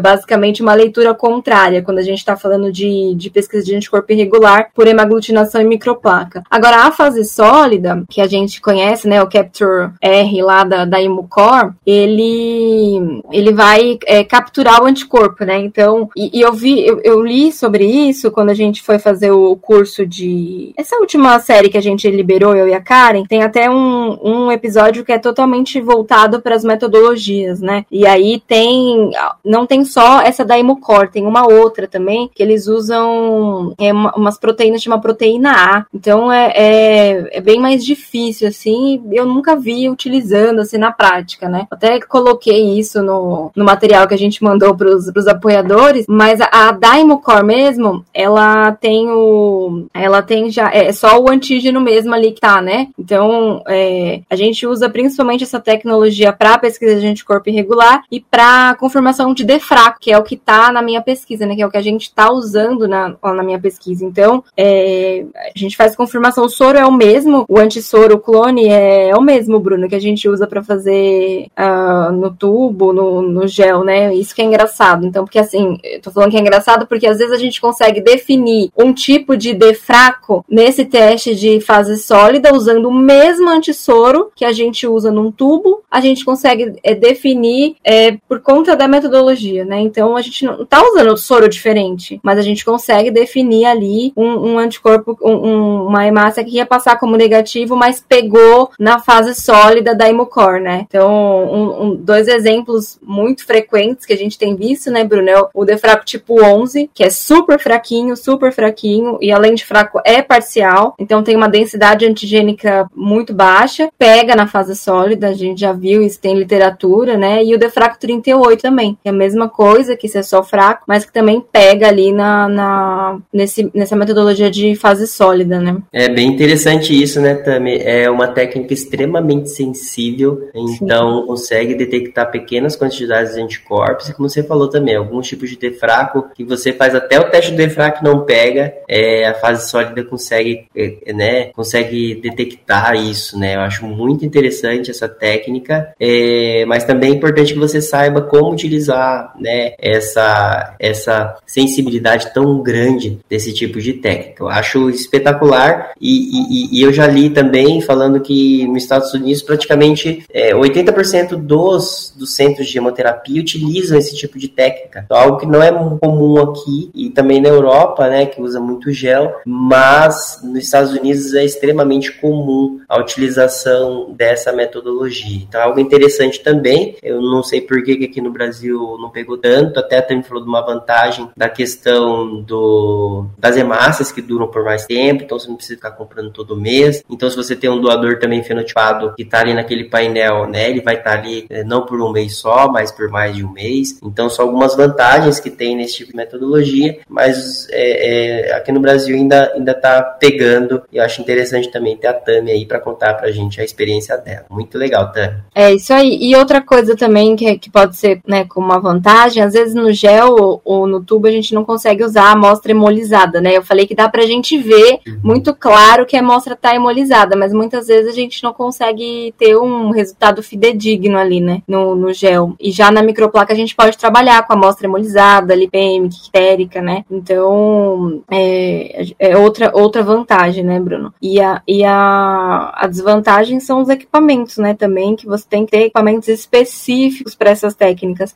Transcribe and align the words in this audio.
basicamente 0.00 0.62
uma 0.62 0.74
leitura 0.74 1.14
contrária 1.14 1.82
quando 1.82 1.98
a 1.98 2.02
gente 2.02 2.18
está 2.18 2.36
falando 2.36 2.70
de, 2.70 3.14
de 3.14 3.30
pesquisa 3.30 3.64
de 3.64 3.74
anticorpo 3.74 4.12
irregular 4.12 4.70
por 4.74 4.86
hemaglutinação 4.86 5.60
e 5.60 5.64
microplaca. 5.64 6.42
Agora, 6.50 6.86
a 6.86 6.92
fase 6.92 7.24
sólida, 7.24 8.04
que 8.08 8.20
a 8.20 8.26
gente 8.26 8.60
conhece, 8.60 9.08
né, 9.08 9.22
o 9.22 9.28
Capture 9.28 9.90
R 10.00 10.42
lá 10.42 10.64
da, 10.64 10.84
da 10.84 11.00
Imucor, 11.00 11.72
ele, 11.86 13.22
ele 13.30 13.52
vai 13.52 13.98
é, 14.06 14.24
capturar 14.24 14.82
o 14.82 14.86
anticorpo, 14.86 15.44
né? 15.44 15.58
Então, 15.58 16.08
e, 16.16 16.38
e 16.38 16.40
eu 16.40 16.52
vi, 16.52 16.86
eu, 16.86 17.00
eu, 17.02 17.22
li 17.22 17.52
sobre 17.52 17.84
isso 17.84 18.30
quando 18.30 18.50
a 18.50 18.54
gente 18.54 18.82
foi 18.82 18.98
fazer 18.98 19.30
o 19.30 19.56
curso 19.56 20.06
de. 20.06 20.72
Essa 20.76 20.96
última 20.96 21.38
série 21.40 21.68
que 21.68 21.78
a 21.78 21.82
gente 21.82 22.10
liberou, 22.10 22.54
eu 22.54 22.68
e 22.68 22.74
a 22.74 22.80
Karen, 22.80 23.24
tem 23.24 23.42
até 23.42 23.70
um, 23.70 24.18
um 24.22 24.52
episódio 24.52 25.04
que 25.04 25.12
é 25.12 25.18
totalmente 25.18 25.80
voltado 25.80 26.40
para 26.40 26.54
as 26.54 26.64
metodologias, 26.64 27.60
né? 27.60 27.84
E 27.90 28.06
aí 28.06 28.42
tem. 28.46 28.67
Não 29.44 29.66
tem 29.66 29.84
só 29.84 30.20
essa 30.20 30.44
da 30.44 30.58
Imucor, 30.58 31.08
tem 31.08 31.26
uma 31.26 31.46
outra 31.46 31.86
também, 31.86 32.30
que 32.34 32.42
eles 32.42 32.66
usam 32.66 33.74
é, 33.78 33.92
uma, 33.92 34.14
umas 34.14 34.38
proteínas 34.38 34.82
de 34.82 34.88
uma 34.88 35.00
proteína 35.00 35.52
A. 35.52 35.86
Então 35.94 36.32
é, 36.32 36.52
é, 36.54 37.38
é, 37.38 37.40
bem 37.40 37.60
mais 37.60 37.84
difícil, 37.84 38.48
assim, 38.48 39.02
eu 39.12 39.26
nunca 39.26 39.56
vi 39.56 39.88
utilizando 39.88 40.60
assim 40.60 40.78
na 40.78 40.92
prática, 40.92 41.48
né? 41.48 41.66
Até 41.70 42.00
coloquei 42.00 42.78
isso 42.78 43.02
no, 43.02 43.50
no 43.54 43.64
material 43.64 44.06
que 44.06 44.14
a 44.14 44.18
gente 44.18 44.42
mandou 44.42 44.74
para 44.74 44.88
os 44.88 45.26
apoiadores, 45.26 46.06
mas 46.08 46.40
a, 46.40 46.48
a 46.52 46.72
Daimocore 46.72 47.44
mesmo, 47.44 48.04
ela 48.12 48.72
tem 48.72 49.08
o. 49.10 49.86
Ela 49.94 50.22
tem 50.22 50.50
já. 50.50 50.70
É 50.72 50.92
só 50.92 51.20
o 51.20 51.30
antígeno 51.30 51.80
mesmo 51.80 52.14
ali 52.14 52.32
que 52.32 52.40
tá, 52.40 52.60
né? 52.60 52.88
Então 52.98 53.62
é, 53.66 54.20
a 54.28 54.36
gente 54.36 54.66
usa 54.66 54.88
principalmente 54.88 55.44
essa 55.44 55.60
tecnologia 55.60 56.32
para 56.32 56.58
pesquisa 56.58 57.00
de 57.00 57.06
anticorpo 57.06 57.48
irregular 57.48 58.02
e 58.10 58.20
para 58.20 58.57
confirmação 58.78 59.32
de 59.34 59.44
defraco, 59.44 59.98
que 60.00 60.12
é 60.12 60.18
o 60.18 60.22
que 60.22 60.34
está 60.34 60.70
na 60.72 60.82
minha 60.82 61.02
pesquisa, 61.02 61.46
né? 61.46 61.54
Que 61.54 61.62
é 61.62 61.66
o 61.66 61.70
que 61.70 61.76
a 61.76 61.82
gente 61.82 62.02
está 62.02 62.30
usando 62.30 62.86
na, 62.86 63.14
na 63.22 63.42
minha 63.42 63.58
pesquisa. 63.58 64.04
Então, 64.04 64.44
é, 64.56 65.24
a 65.34 65.58
gente 65.58 65.76
faz 65.76 65.96
confirmação. 65.96 66.44
O 66.44 66.48
soro 66.48 66.78
é 66.78 66.86
o 66.86 66.92
mesmo, 66.92 67.44
o 67.48 67.58
antissoro, 67.58 68.16
o 68.16 68.20
clone 68.20 68.68
é, 68.68 69.10
é 69.10 69.16
o 69.16 69.20
mesmo, 69.20 69.58
Bruno, 69.60 69.88
que 69.88 69.94
a 69.94 70.00
gente 70.00 70.28
usa 70.28 70.46
para 70.46 70.62
fazer 70.62 71.46
uh, 71.58 72.12
no 72.12 72.30
tubo, 72.30 72.92
no, 72.92 73.22
no 73.22 73.46
gel, 73.46 73.84
né? 73.84 74.14
Isso 74.14 74.34
que 74.34 74.42
é 74.42 74.44
engraçado. 74.44 75.06
Então, 75.06 75.24
porque 75.24 75.38
assim, 75.38 75.78
eu 75.82 76.00
tô 76.00 76.10
falando 76.10 76.30
que 76.30 76.36
é 76.36 76.40
engraçado 76.40 76.86
porque 76.86 77.06
às 77.06 77.18
vezes 77.18 77.32
a 77.32 77.38
gente 77.38 77.60
consegue 77.60 78.00
definir 78.00 78.70
um 78.76 78.92
tipo 78.92 79.36
de 79.36 79.54
defraco 79.54 80.44
nesse 80.48 80.84
teste 80.84 81.34
de 81.34 81.60
fase 81.60 81.96
sólida 81.96 82.54
usando 82.54 82.88
o 82.88 82.94
mesmo 82.94 83.48
antissoro 83.48 84.30
que 84.34 84.44
a 84.44 84.52
gente 84.52 84.86
usa 84.86 85.10
num 85.10 85.30
tubo, 85.30 85.82
a 85.90 86.00
gente 86.00 86.24
consegue 86.24 86.74
é, 86.82 86.94
definir 86.94 87.76
é, 87.84 88.16
por 88.28 88.40
conta 88.48 88.74
da 88.74 88.88
metodologia, 88.88 89.62
né? 89.62 89.78
Então 89.80 90.16
a 90.16 90.22
gente 90.22 90.42
não 90.42 90.64
tá 90.64 90.82
usando 90.82 91.14
soro 91.18 91.50
diferente, 91.50 92.18
mas 92.22 92.38
a 92.38 92.42
gente 92.42 92.64
consegue 92.64 93.10
definir 93.10 93.66
ali 93.66 94.10
um, 94.16 94.52
um 94.52 94.58
anticorpo, 94.58 95.18
um, 95.20 95.82
uma 95.84 96.06
hemácia 96.06 96.42
que 96.42 96.56
ia 96.56 96.64
passar 96.64 96.98
como 96.98 97.14
negativo, 97.14 97.76
mas 97.76 98.02
pegou 98.08 98.70
na 98.78 99.00
fase 99.00 99.34
sólida 99.34 99.94
da 99.94 100.08
Imucor, 100.08 100.60
né? 100.60 100.86
Então, 100.88 101.98
dois 102.00 102.26
exemplos 102.26 102.98
muito 103.02 103.44
frequentes 103.44 104.06
que 104.06 104.14
a 104.14 104.16
gente 104.16 104.38
tem 104.38 104.56
visto, 104.56 104.90
né, 104.90 105.04
Bruno? 105.04 105.28
É 105.28 105.46
o 105.52 105.66
defraco 105.66 106.06
tipo 106.06 106.42
11, 106.42 106.88
que 106.94 107.04
é 107.04 107.10
super 107.10 107.58
fraquinho, 107.58 108.16
super 108.16 108.50
fraquinho, 108.50 109.18
e 109.20 109.30
além 109.30 109.54
de 109.54 109.66
fraco, 109.66 110.00
é 110.06 110.22
parcial, 110.22 110.94
então 110.98 111.22
tem 111.22 111.36
uma 111.36 111.50
densidade 111.50 112.06
antigênica 112.06 112.88
muito 112.96 113.34
baixa, 113.34 113.90
pega 113.98 114.34
na 114.34 114.46
fase 114.46 114.74
sólida, 114.74 115.28
a 115.28 115.34
gente 115.34 115.60
já 115.60 115.74
viu 115.74 116.00
isso, 116.00 116.18
tem 116.18 116.34
literatura, 116.34 117.18
né? 117.18 117.44
E 117.44 117.54
o 117.54 117.58
defraco 117.58 117.98
38 117.98 118.37
também, 118.56 118.94
que 119.02 119.08
é 119.08 119.10
a 119.10 119.14
mesma 119.14 119.48
coisa, 119.48 119.96
que 119.96 120.06
isso 120.06 120.18
é 120.18 120.22
só 120.22 120.42
fraco, 120.42 120.84
mas 120.86 121.04
que 121.04 121.12
também 121.12 121.40
pega 121.40 121.88
ali 121.88 122.12
na, 122.12 122.48
na 122.48 123.18
nesse, 123.32 123.70
nessa 123.74 123.96
metodologia 123.96 124.50
de 124.50 124.74
fase 124.74 125.06
sólida, 125.06 125.60
né? 125.60 125.76
É 125.92 126.08
bem 126.08 126.28
interessante 126.28 127.00
isso, 127.00 127.20
né, 127.20 127.34
Tami? 127.34 127.78
É 127.78 128.10
uma 128.10 128.28
técnica 128.28 128.72
extremamente 128.72 129.50
sensível, 129.50 130.48
então 130.54 131.20
Sim. 131.20 131.26
consegue 131.26 131.74
detectar 131.74 132.30
pequenas 132.30 132.76
quantidades 132.76 133.34
de 133.34 133.40
anticorpos, 133.40 134.08
e 134.08 134.14
como 134.14 134.28
você 134.28 134.42
falou 134.42 134.68
também, 134.68 134.96
alguns 134.96 135.26
tipos 135.26 135.50
de 135.50 135.56
defraco 135.56 136.28
que 136.34 136.44
você 136.44 136.72
faz 136.72 136.94
até 136.94 137.18
o 137.18 137.30
teste 137.30 137.52
do 137.52 137.56
defraco 137.56 138.04
não 138.04 138.24
pega, 138.24 138.74
é, 138.88 139.26
a 139.26 139.34
fase 139.34 139.68
sólida 139.68 140.02
consegue, 140.04 140.66
é, 140.74 141.12
né, 141.12 141.44
consegue 141.52 142.14
detectar 142.16 142.94
isso, 142.94 143.38
né? 143.38 143.56
Eu 143.56 143.60
acho 143.60 143.86
muito 143.86 144.24
interessante 144.24 144.90
essa 144.90 145.08
técnica, 145.08 145.92
é, 146.00 146.64
mas 146.66 146.84
também 146.84 147.12
é 147.12 147.14
importante 147.14 147.52
que 147.52 147.58
você 147.58 147.80
saiba 147.80 148.17
como 148.22 148.52
utilizar, 148.52 149.34
né, 149.38 149.72
essa, 149.78 150.74
essa 150.78 151.36
sensibilidade 151.46 152.32
tão 152.32 152.60
grande 152.62 153.18
desse 153.28 153.52
tipo 153.52 153.80
de 153.80 153.94
técnica. 153.94 154.42
Eu 154.42 154.48
acho 154.48 154.90
espetacular 154.90 155.92
e, 156.00 156.70
e, 156.72 156.78
e 156.78 156.82
eu 156.82 156.92
já 156.92 157.06
li 157.06 157.30
também 157.30 157.80
falando 157.80 158.20
que 158.20 158.66
nos 158.66 158.82
Estados 158.82 159.12
Unidos 159.14 159.42
praticamente 159.42 160.24
é, 160.32 160.54
80% 160.54 161.36
dos, 161.36 162.14
dos 162.16 162.34
centros 162.34 162.68
de 162.68 162.78
hemoterapia 162.78 163.40
utilizam 163.40 163.98
esse 163.98 164.16
tipo 164.16 164.38
de 164.38 164.48
técnica. 164.48 165.02
Então, 165.04 165.16
algo 165.16 165.38
que 165.38 165.46
não 165.46 165.62
é 165.62 165.70
comum 165.98 166.38
aqui 166.38 166.90
e 166.94 167.10
também 167.10 167.40
na 167.40 167.48
Europa, 167.48 168.08
né, 168.08 168.26
que 168.26 168.40
usa 168.40 168.60
muito 168.60 168.90
gel, 168.92 169.34
mas 169.44 170.40
nos 170.42 170.64
Estados 170.64 170.92
Unidos 170.92 171.34
é 171.34 171.44
extremamente 171.44 172.12
comum 172.12 172.80
a 172.88 172.98
utilização 172.98 174.12
dessa 174.12 174.52
metodologia. 174.52 175.42
Então, 175.48 175.60
algo 175.60 175.80
interessante 175.80 176.40
também, 176.40 176.96
eu 177.02 177.20
não 177.20 177.42
sei 177.42 177.60
por 177.60 177.82
que 177.82 178.07
aqui 178.08 178.20
no 178.20 178.30
Brasil 178.30 178.96
não 179.00 179.10
pegou 179.10 179.38
tanto, 179.38 179.78
até 179.78 180.00
também 180.00 180.22
falou 180.22 180.42
de 180.42 180.48
uma 180.48 180.64
vantagem 180.64 181.28
da 181.36 181.48
questão 181.48 182.42
do, 182.42 183.26
das 183.38 183.56
hemácias 183.56 184.10
que 184.10 184.20
duram 184.20 184.48
por 184.48 184.64
mais 184.64 184.86
tempo, 184.86 185.22
então 185.22 185.38
você 185.38 185.48
não 185.48 185.56
precisa 185.56 185.76
ficar 185.76 185.92
comprando 185.92 186.30
todo 186.30 186.56
mês. 186.56 187.02
Então, 187.08 187.28
se 187.30 187.36
você 187.36 187.54
tem 187.54 187.70
um 187.70 187.80
doador 187.80 188.18
também 188.18 188.42
fenotipado 188.42 189.14
que 189.14 189.22
está 189.22 189.40
ali 189.40 189.54
naquele 189.54 189.84
painel, 189.84 190.46
né, 190.46 190.70
ele 190.70 190.80
vai 190.80 190.96
estar 190.96 191.12
tá 191.12 191.18
ali 191.18 191.46
eh, 191.48 191.64
não 191.64 191.84
por 191.84 192.00
um 192.00 192.12
mês 192.12 192.36
só, 192.36 192.68
mas 192.68 192.90
por 192.90 193.08
mais 193.08 193.34
de 193.36 193.44
um 193.44 193.52
mês. 193.52 193.98
Então, 194.02 194.28
são 194.28 194.46
algumas 194.46 194.74
vantagens 194.74 195.40
que 195.40 195.50
tem 195.50 195.76
nesse 195.76 195.96
tipo 195.96 196.10
de 196.10 196.16
metodologia, 196.16 196.98
mas 197.08 197.68
é, 197.70 198.50
é, 198.50 198.52
aqui 198.54 198.72
no 198.72 198.80
Brasil 198.80 199.16
ainda 199.16 199.52
ainda 199.54 199.72
está 199.72 200.02
pegando 200.02 200.82
e 200.92 200.96
eu 200.96 201.04
acho 201.04 201.20
interessante 201.20 201.70
também 201.70 201.96
ter 201.96 202.08
a 202.08 202.14
Tami 202.14 202.50
aí 202.50 202.66
para 202.66 202.80
contar 202.80 203.14
para 203.14 203.28
a 203.28 203.32
gente 203.32 203.60
a 203.60 203.64
experiência 203.64 204.16
dela. 204.16 204.46
Muito 204.50 204.78
legal, 204.78 205.12
Tami. 205.12 205.42
É 205.54 205.72
isso 205.72 205.92
aí. 205.92 206.18
E 206.20 206.34
outra 206.36 206.60
coisa 206.60 206.96
também 206.96 207.36
que, 207.36 207.58
que 207.58 207.70
pode 207.70 207.96
ser 207.98 208.20
né, 208.26 208.44
como 208.44 208.66
uma 208.66 208.78
vantagem, 208.78 209.42
às 209.42 209.52
vezes 209.52 209.74
no 209.74 209.92
gel 209.92 210.34
ou, 210.34 210.60
ou, 210.64 210.86
no 210.86 211.02
tubo 211.02 211.26
a 211.26 211.30
gente 211.30 211.54
não 211.54 211.64
consegue 211.64 212.04
usar 212.04 212.24
a 212.24 212.32
amostra 212.32 212.70
hemolizada, 212.70 213.40
né? 213.40 213.56
Eu 213.56 213.62
falei 213.62 213.86
que 213.86 213.94
dá 213.94 214.08
para 214.08 214.22
a 214.22 214.26
gente 214.26 214.56
ver 214.56 215.00
uhum. 215.06 215.20
muito 215.22 215.54
claro 215.54 216.06
que 216.06 216.16
a 216.16 216.20
amostra 216.20 216.54
está 216.54 216.74
hemolizada, 216.74 217.36
mas 217.36 217.52
muitas 217.52 217.88
vezes 217.88 218.10
a 218.10 218.14
gente 218.14 218.42
não 218.42 218.52
consegue 218.52 219.34
ter 219.38 219.56
um 219.56 219.90
resultado 219.90 220.42
fidedigno 220.42 221.18
ali, 221.18 221.40
né? 221.40 221.62
No, 221.66 221.94
no 221.94 222.12
gel. 222.12 222.54
E 222.60 222.70
já 222.70 222.90
na 222.90 223.02
microplaca 223.02 223.52
a 223.52 223.56
gente 223.56 223.74
pode 223.74 223.98
trabalhar 223.98 224.46
com 224.46 224.52
a 224.52 224.56
amostra 224.56 224.86
hemolizada, 224.86 225.54
lipêmica, 225.54 226.14
ictérica, 226.14 226.80
né? 226.80 227.04
Então, 227.10 228.22
é, 228.30 229.06
é 229.18 229.36
outra, 229.36 229.70
outra 229.74 230.02
vantagem, 230.02 230.64
né, 230.64 230.78
Bruno? 230.78 231.12
E 231.20 231.40
a, 231.40 231.62
e 231.66 231.84
a, 231.84 232.72
a 232.74 232.86
desvantagem 232.86 233.60
são 233.60 233.80
os 233.80 233.88
equipamentos, 233.88 234.58
né, 234.58 234.74
também, 234.74 235.16
que 235.16 235.26
você 235.26 235.44
tem 235.48 235.64
que 235.64 235.72
ter 235.72 235.82
equipamentos 235.82 236.28
específicos 236.28 237.34
para 237.34 237.50
essas 237.50 237.74
técnicas. 237.74 237.87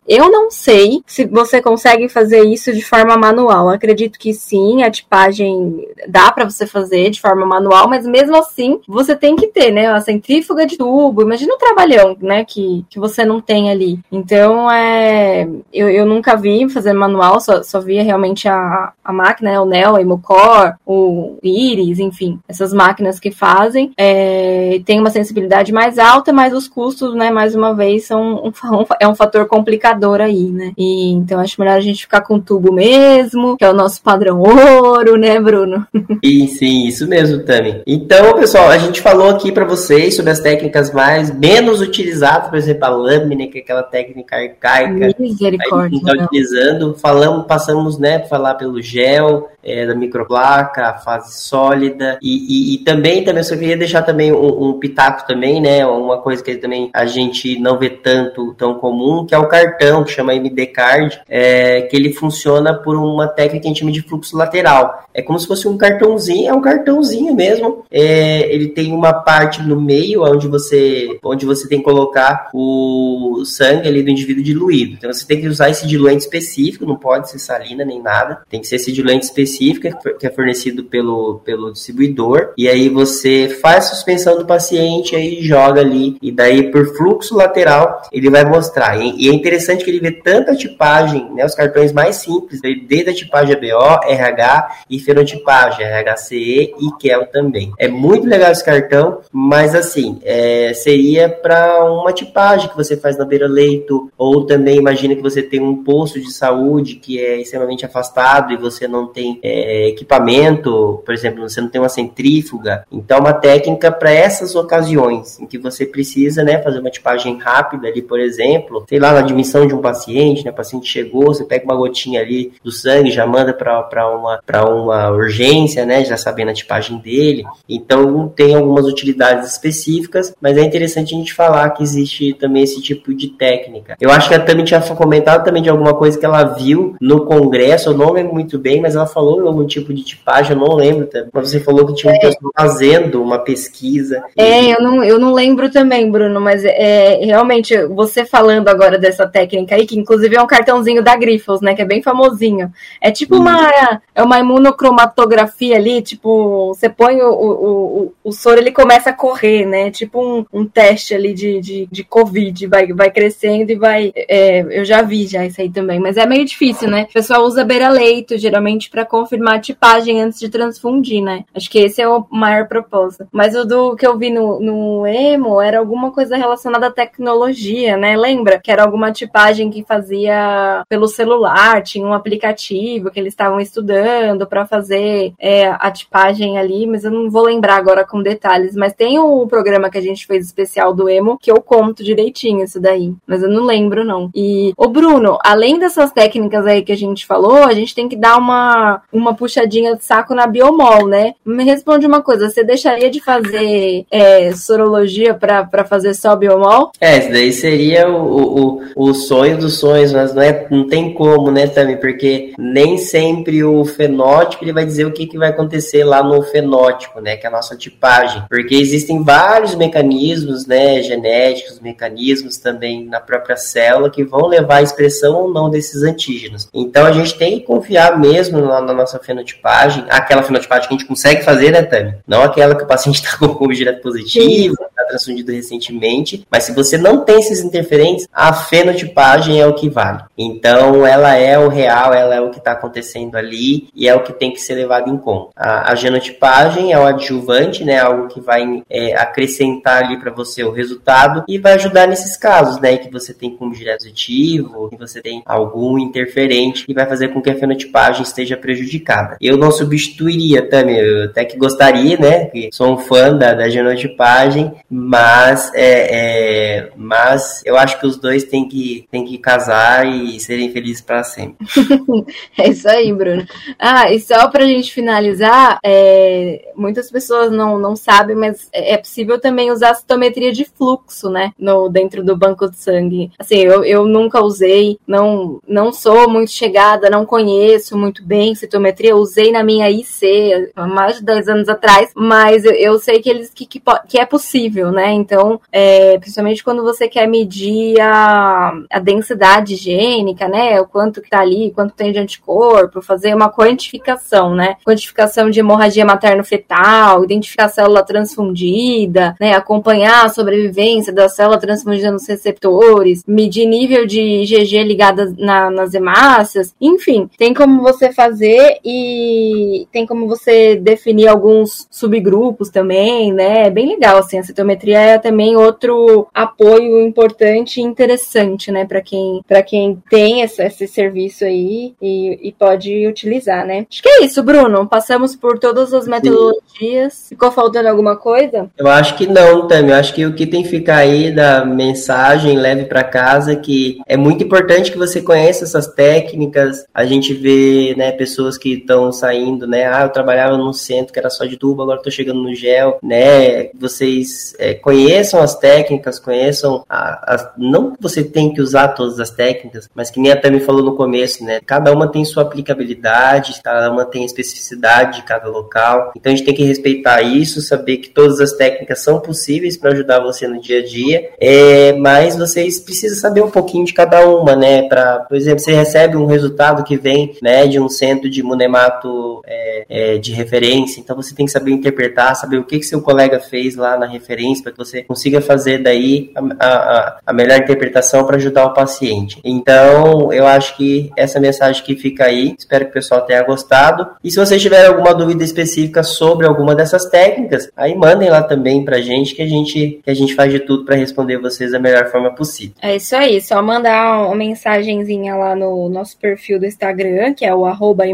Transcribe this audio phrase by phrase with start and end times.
[0.09, 3.69] Eu não sei se você consegue fazer isso de forma manual.
[3.69, 8.81] acredito que sim, a tipagem dá para você fazer de forma manual, mas mesmo assim,
[8.87, 11.23] você tem que ter, né, a centrífuga de tubo.
[11.23, 13.99] Imagina o trabalhão, né, que, que você não tem ali.
[14.11, 19.53] Então, é, eu, eu nunca vi fazer manual, só, só via realmente a, a máquina,
[19.53, 23.93] né, o Neo, o Emocor, o Iris, enfim, essas máquinas que fazem.
[23.97, 28.53] É, tem uma sensibilidade mais alta, mas os custos, né, mais uma vez, são um,
[29.01, 30.73] é um fator complicador aí, né?
[30.77, 34.41] E, então acho melhor a gente ficar com tubo mesmo, que é o nosso padrão
[34.41, 35.87] ouro, né, Bruno?
[36.25, 37.83] Sim, sim, isso mesmo, Tami.
[37.87, 42.57] Então, pessoal, a gente falou aqui para vocês sobre as técnicas mais menos utilizadas, por
[42.57, 45.15] exemplo, a lâmina, que é aquela técnica arcaica.
[45.19, 45.87] Misericórdia.
[45.87, 51.39] A gente tá utilizando, falamos, passamos, né, falar pelo gel, é, da microplaca, a fase
[51.39, 55.87] sólida e, e, e, também também só queria deixar também um, um, pitaco também, né,
[55.87, 60.05] uma coisa que também a gente não vê tanto tão comum, que é o cartão
[60.05, 63.91] que chama MD Card, é, que ele funciona por uma técnica que a gente chama
[63.91, 65.07] de fluxo lateral.
[65.15, 67.83] É como se fosse um cartãozinho, é um cartãozinho mesmo.
[67.91, 73.43] É, ele tem uma parte no meio onde você onde você tem que colocar o
[73.47, 74.97] sangue ali do indivíduo diluído.
[74.99, 78.43] Então você tem que usar esse diluente específico, não pode ser salina nem nada.
[78.51, 83.49] Tem que ser esse diluente específico que é fornecido pelo, pelo distribuidor e aí você
[83.63, 88.45] faz a suspensão do paciente aí joga ali e daí por fluxo lateral ele vai
[88.45, 92.61] mostrar e, e é interessante que ele vê tanta tipagem né os cartões mais simples
[92.61, 97.73] desde a tipagem ABO, RH e fenotipagem RHCE e KEL também.
[97.79, 103.17] É muito legal esse cartão mas assim é, seria para uma tipagem que você faz
[103.17, 107.41] na beira leito ou também imagina que você tem um posto de saúde que é
[107.41, 112.85] extremamente afastado e você não tem é, equipamento, por exemplo, você não tem uma centrífuga,
[112.91, 117.89] então uma técnica para essas ocasiões em que você precisa, né, fazer uma tipagem rápida
[117.89, 120.51] ali, por exemplo, sei lá, na admissão de um paciente, né?
[120.51, 125.11] O paciente chegou, você pega uma gotinha ali do sangue, já manda para uma, uma
[125.11, 126.05] urgência, né?
[126.05, 127.45] Já sabendo a tipagem dele.
[127.69, 132.81] Então, tem algumas utilidades específicas, mas é interessante a gente falar que existe também esse
[132.81, 133.97] tipo de técnica.
[134.01, 137.25] Eu acho que a Tami tinha comentado também de alguma coisa que ela viu no
[137.25, 140.75] congresso, eu não lembro muito bem, mas ela falou algum tipo de tipagem, eu não
[140.75, 141.09] lembro.
[141.33, 142.19] Mas você falou que tinha um é.
[142.19, 144.23] pessoa fazendo uma pesquisa.
[144.37, 144.71] É, e...
[144.71, 149.75] eu não, eu não lembro também, Bruno, mas é, realmente, você falando agora dessa técnica
[149.75, 152.73] aí, que inclusive é um cartãozinho da Grifols, né, que é bem famosinho.
[153.01, 153.71] É tipo uma,
[154.15, 159.15] é uma imunocromatografia ali, tipo, você põe o, o, o, o soro, ele começa a
[159.15, 163.77] correr, né, tipo um, um teste ali de, de, de Covid, vai, vai crescendo e
[163.77, 167.13] vai, é, eu já vi já isso aí também, mas é meio difícil, né, o
[167.13, 172.01] pessoal usa beira-leito, geralmente, para confirmar a tipagem antes de transfundir, né, acho que esse
[172.01, 173.27] é o maior propósito.
[173.33, 177.97] Mas o do que eu vi no, no emo era alguma coisa relacionada à tecnologia,
[177.97, 178.61] né, lembra?
[178.61, 184.47] Que era alguma tipagem que fazia pelo celular, tinha um aplicativo que eles estavam estudando
[184.47, 188.75] para fazer é, a tipagem ali, mas eu não vou lembrar agora com detalhes.
[188.75, 192.65] Mas tem um programa que a gente fez especial do emo que eu conto direitinho
[192.65, 194.31] isso daí, mas eu não lembro não.
[194.35, 198.17] E o Bruno, além dessas técnicas aí que a gente falou, a gente tem que
[198.17, 201.35] dar uma uma puxadinha de saco na biomol, né?
[201.45, 206.91] Me responde uma coisa, você deixaria de fazer é, sorologia para fazer só biomol?
[207.01, 208.72] É, isso daí seria o, o, o
[209.15, 213.85] sonho dos sonhos, mas não, é, não tem como, né, também, porque nem sempre o
[213.85, 217.49] fenótipo ele vai dizer o que, que vai acontecer lá no fenótipo, né, que é
[217.49, 224.25] a nossa tipagem, porque existem vários mecanismos, né, genéticos, mecanismos também na própria célula que
[224.25, 226.69] vão levar à expressão ou não desses antígenos.
[226.73, 230.99] Então a gente tem que confiar mesmo na, na nossa fenotipagem, aquela fenotipagem que a
[230.99, 232.15] gente consegue fazer, né, Tami?
[232.27, 236.73] Não aquela que o paciente está com o direto positivo, está transfundido recentemente, mas se
[236.73, 240.23] você não tem esses interferentes, a fenotipagem é o que vale.
[240.37, 244.23] Então, ela é o real, ela é o que está acontecendo ali e é o
[244.23, 245.51] que tem que ser levado em conta.
[245.57, 250.65] A, a genotipagem é o adjuvante, né, algo que vai é, acrescentar ali para você
[250.65, 254.97] o resultado e vai ajudar nesses casos, né, que você tem como direto positivo, que
[254.97, 259.37] você tem algum interferente que vai fazer com que a fenotipagem esteja prejudicada.
[259.41, 263.69] Eu não substituiria também, eu até que gostaria, né, que sou um fã da, da
[263.69, 270.07] genotipagem, mas é, é, mas eu acho que os dois têm que, têm que casar
[270.07, 271.67] e serem felizes para sempre.
[272.59, 273.47] é isso aí, Bruno.
[273.79, 278.99] Ah, e só pra gente finalizar, é, muitas pessoas não, não sabem, mas é, é
[278.99, 281.53] possível também usar citometria de fluxo, né?
[281.59, 283.31] No, dentro do banco de sangue.
[283.39, 289.17] Assim, eu, eu nunca usei, não, não sou muito chegada, não conheço muito bem citometria,
[289.17, 293.31] usei na minha IC há mais de 10 anos atrás, mas eu, eu sei que
[293.31, 295.11] eles que, que, que é possível, né?
[295.11, 298.42] Então, é, principalmente quando você quer medir a,
[298.91, 300.81] a densidade gênica, né?
[300.81, 304.77] O quanto que tá ali, quanto tem de anticorpo, fazer uma quantificação, né?
[304.85, 309.55] Quantificação de hemorragia materno-fetal, identificar a célula transfundida, né?
[309.55, 315.95] Acompanhar a sobrevivência da célula transfundida nos receptores, medir nível de IgG ligada na, nas
[315.95, 323.67] hemácias, enfim, tem como você fazer e tem como você definir alguns subgrupos também, né?
[323.67, 328.32] É bem legal, assim, a citometria é também outro apoio importante e interessante,
[328.71, 333.87] né, para quem, pra quem tem esse, esse serviço aí e, e, pode utilizar, né?
[333.91, 334.87] Acho que é isso, Bruno.
[334.87, 337.13] Passamos por todas as metodologias.
[337.13, 337.29] Sim.
[337.31, 338.71] Ficou faltando alguma coisa?
[338.77, 339.91] Eu acho que não, Tami.
[339.91, 343.57] Eu acho que o que tem que ficar aí da mensagem leve para casa é
[343.57, 346.85] que é muito importante que você conheça essas técnicas.
[346.93, 349.87] A gente vê, né, pessoas que estão saindo, né?
[349.87, 352.99] Ah, eu trabalhava num centro que era só de tubo, agora estou chegando no gel,
[353.03, 353.71] né?
[353.75, 359.19] Vocês é, conheçam as técnicas, conheçam a, a, não que você tem que usar todas
[359.19, 361.61] as técnicas, mas que nem a Tami falou no começo, né?
[361.65, 366.13] Cada uma tem sua aplicabilidade, cada uma tem especificidade de cada local.
[366.17, 369.93] Então a gente tem que respeitar isso, saber que todas as técnicas são possíveis para
[369.93, 374.27] ajudar você no dia a dia, é, mas vocês precisam saber um pouquinho de cada
[374.27, 374.83] uma, né?
[374.89, 379.41] Para, por exemplo, você recebe um resultado que vem, né, de um centro de monemato
[379.47, 383.01] é, é, de referência, então você tem que saber interpretar, saber o que que seu
[383.01, 387.59] colega fez lá na referência para que você consiga fazer daí a, a, a melhor
[387.59, 389.39] interpretação para ajudar o paciente.
[389.45, 394.07] Então, eu acho que essa mensagem que fica aí, espero que o pessoal tenha gostado.
[394.23, 398.85] E se vocês tiverem alguma dúvida específica sobre alguma dessas técnicas, aí mandem lá também
[398.85, 401.79] pra gente que a gente que a gente faz de tudo para responder vocês da
[401.79, 402.75] melhor forma possível.
[402.81, 407.55] É isso aí, só mandar uma mensagenzinha lá no nosso perfil do Instagram, que é
[407.55, 408.05] o arroba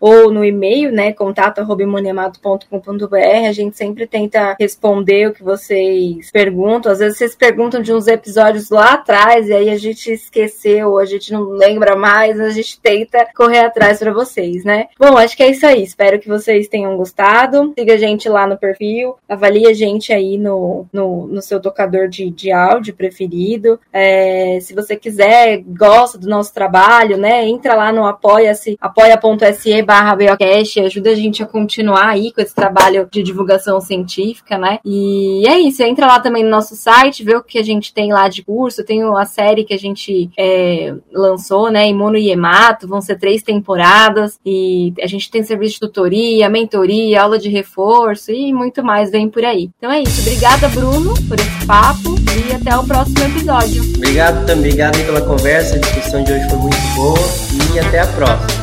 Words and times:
ou 0.00 0.30
no 0.30 0.44
e-mail, 0.44 0.92
né, 0.92 1.12
contato 1.12 1.60
a 3.48 3.52
gente 3.52 3.76
sempre 3.76 4.06
tenta 4.06 4.56
responder 4.58 5.28
o 5.28 5.32
que 5.32 5.42
vocês 5.42 6.30
perguntam. 6.30 6.92
Às 6.92 6.98
vezes 6.98 7.18
vocês 7.18 7.34
perguntam 7.34 7.80
de 7.80 7.92
uns 7.92 8.06
episódios 8.06 8.70
lá 8.72 8.94
atrás 8.94 9.48
e 9.48 9.52
aí 9.52 9.70
a 9.70 9.76
gente 9.76 10.12
esqueceu, 10.12 10.98
a 10.98 11.04
gente 11.04 11.32
não 11.32 11.50
lembra 11.50 11.94
mais, 11.94 12.40
a 12.40 12.50
gente 12.50 12.80
tenta 12.80 13.26
correr 13.34 13.60
atrás 13.60 13.98
para 13.98 14.12
vocês, 14.12 14.64
né? 14.64 14.88
Bom, 14.98 15.16
acho 15.16 15.36
que 15.36 15.42
é 15.42 15.50
isso 15.50 15.66
aí. 15.66 15.82
Espero 15.82 16.18
que 16.18 16.28
vocês 16.28 16.68
tenham 16.68 16.96
gostado. 16.96 17.72
Siga 17.78 17.94
a 17.94 17.98
gente 17.98 18.28
lá 18.28 18.46
no 18.46 18.56
perfil, 18.56 19.16
avalie 19.28 19.66
a 19.66 19.72
gente 19.72 20.12
aí 20.12 20.38
no, 20.38 20.86
no, 20.92 21.26
no 21.26 21.42
seu 21.42 21.60
tocador 21.60 22.08
de, 22.08 22.30
de 22.30 22.50
áudio 22.50 22.94
preferido. 22.94 23.78
É, 23.92 24.58
se 24.60 24.74
você 24.74 24.96
quiser, 24.96 25.62
gosta 25.66 26.18
do 26.18 26.28
nosso 26.28 26.52
trabalho, 26.52 27.16
né? 27.16 27.46
Entra 27.46 27.74
lá 27.74 27.92
no 27.92 28.06
apoia-se, 28.06 28.76
apoia.se 28.80 29.82
barra 29.82 30.16
ajuda 30.84 31.10
a 31.10 31.14
gente 31.14 31.42
a 31.42 31.46
continuar 31.46 32.08
aí 32.08 32.32
com 32.32 32.40
esse 32.40 32.54
trabalho 32.54 33.08
de 33.10 33.22
divulgação 33.22 33.80
científica, 33.80 34.56
né? 34.58 34.78
E 34.84 35.46
é 35.46 35.58
isso, 35.58 35.82
entra 35.82 36.06
lá 36.06 36.20
também 36.20 36.44
no 36.44 36.50
nosso 36.50 36.74
site, 36.74 37.24
vê 37.24 37.36
o 37.36 37.42
que 37.42 37.58
a 37.58 37.62
gente 37.62 37.92
tem 37.92 38.12
lá 38.12 38.28
de 38.28 38.42
curso, 38.42 38.61
tem 38.84 39.02
a 39.02 39.24
série 39.24 39.64
que 39.64 39.74
a 39.74 39.78
gente 39.78 40.30
é, 40.38 40.94
lançou, 41.12 41.70
né? 41.70 41.88
Imuno 41.88 42.16
e 42.16 42.30
Hemato, 42.30 42.86
vão 42.86 43.00
ser 43.00 43.18
três 43.18 43.42
temporadas, 43.42 44.38
e 44.44 44.92
a 45.00 45.06
gente 45.06 45.30
tem 45.30 45.42
serviço 45.42 45.74
de 45.74 45.80
tutoria, 45.80 46.48
mentoria, 46.48 47.22
aula 47.22 47.38
de 47.38 47.48
reforço 47.48 48.30
e 48.30 48.52
muito 48.52 48.82
mais 48.84 49.10
vem 49.10 49.28
por 49.28 49.44
aí. 49.44 49.70
Então 49.76 49.90
é 49.90 50.00
isso, 50.00 50.20
obrigada 50.20 50.68
Bruno 50.68 51.14
por 51.28 51.38
esse 51.38 51.66
papo 51.66 52.14
e 52.48 52.52
até 52.52 52.76
o 52.76 52.84
próximo 52.84 53.18
episódio. 53.24 53.82
Obrigado 53.96 54.46
também, 54.46 54.70
obrigado 54.72 55.04
pela 55.04 55.20
conversa, 55.22 55.76
a 55.76 55.78
discussão 55.78 56.22
de 56.22 56.32
hoje 56.32 56.48
foi 56.48 56.58
muito 56.58 56.94
boa 56.94 57.18
e 57.74 57.78
até 57.78 58.00
a 58.00 58.06
próxima. 58.06 58.61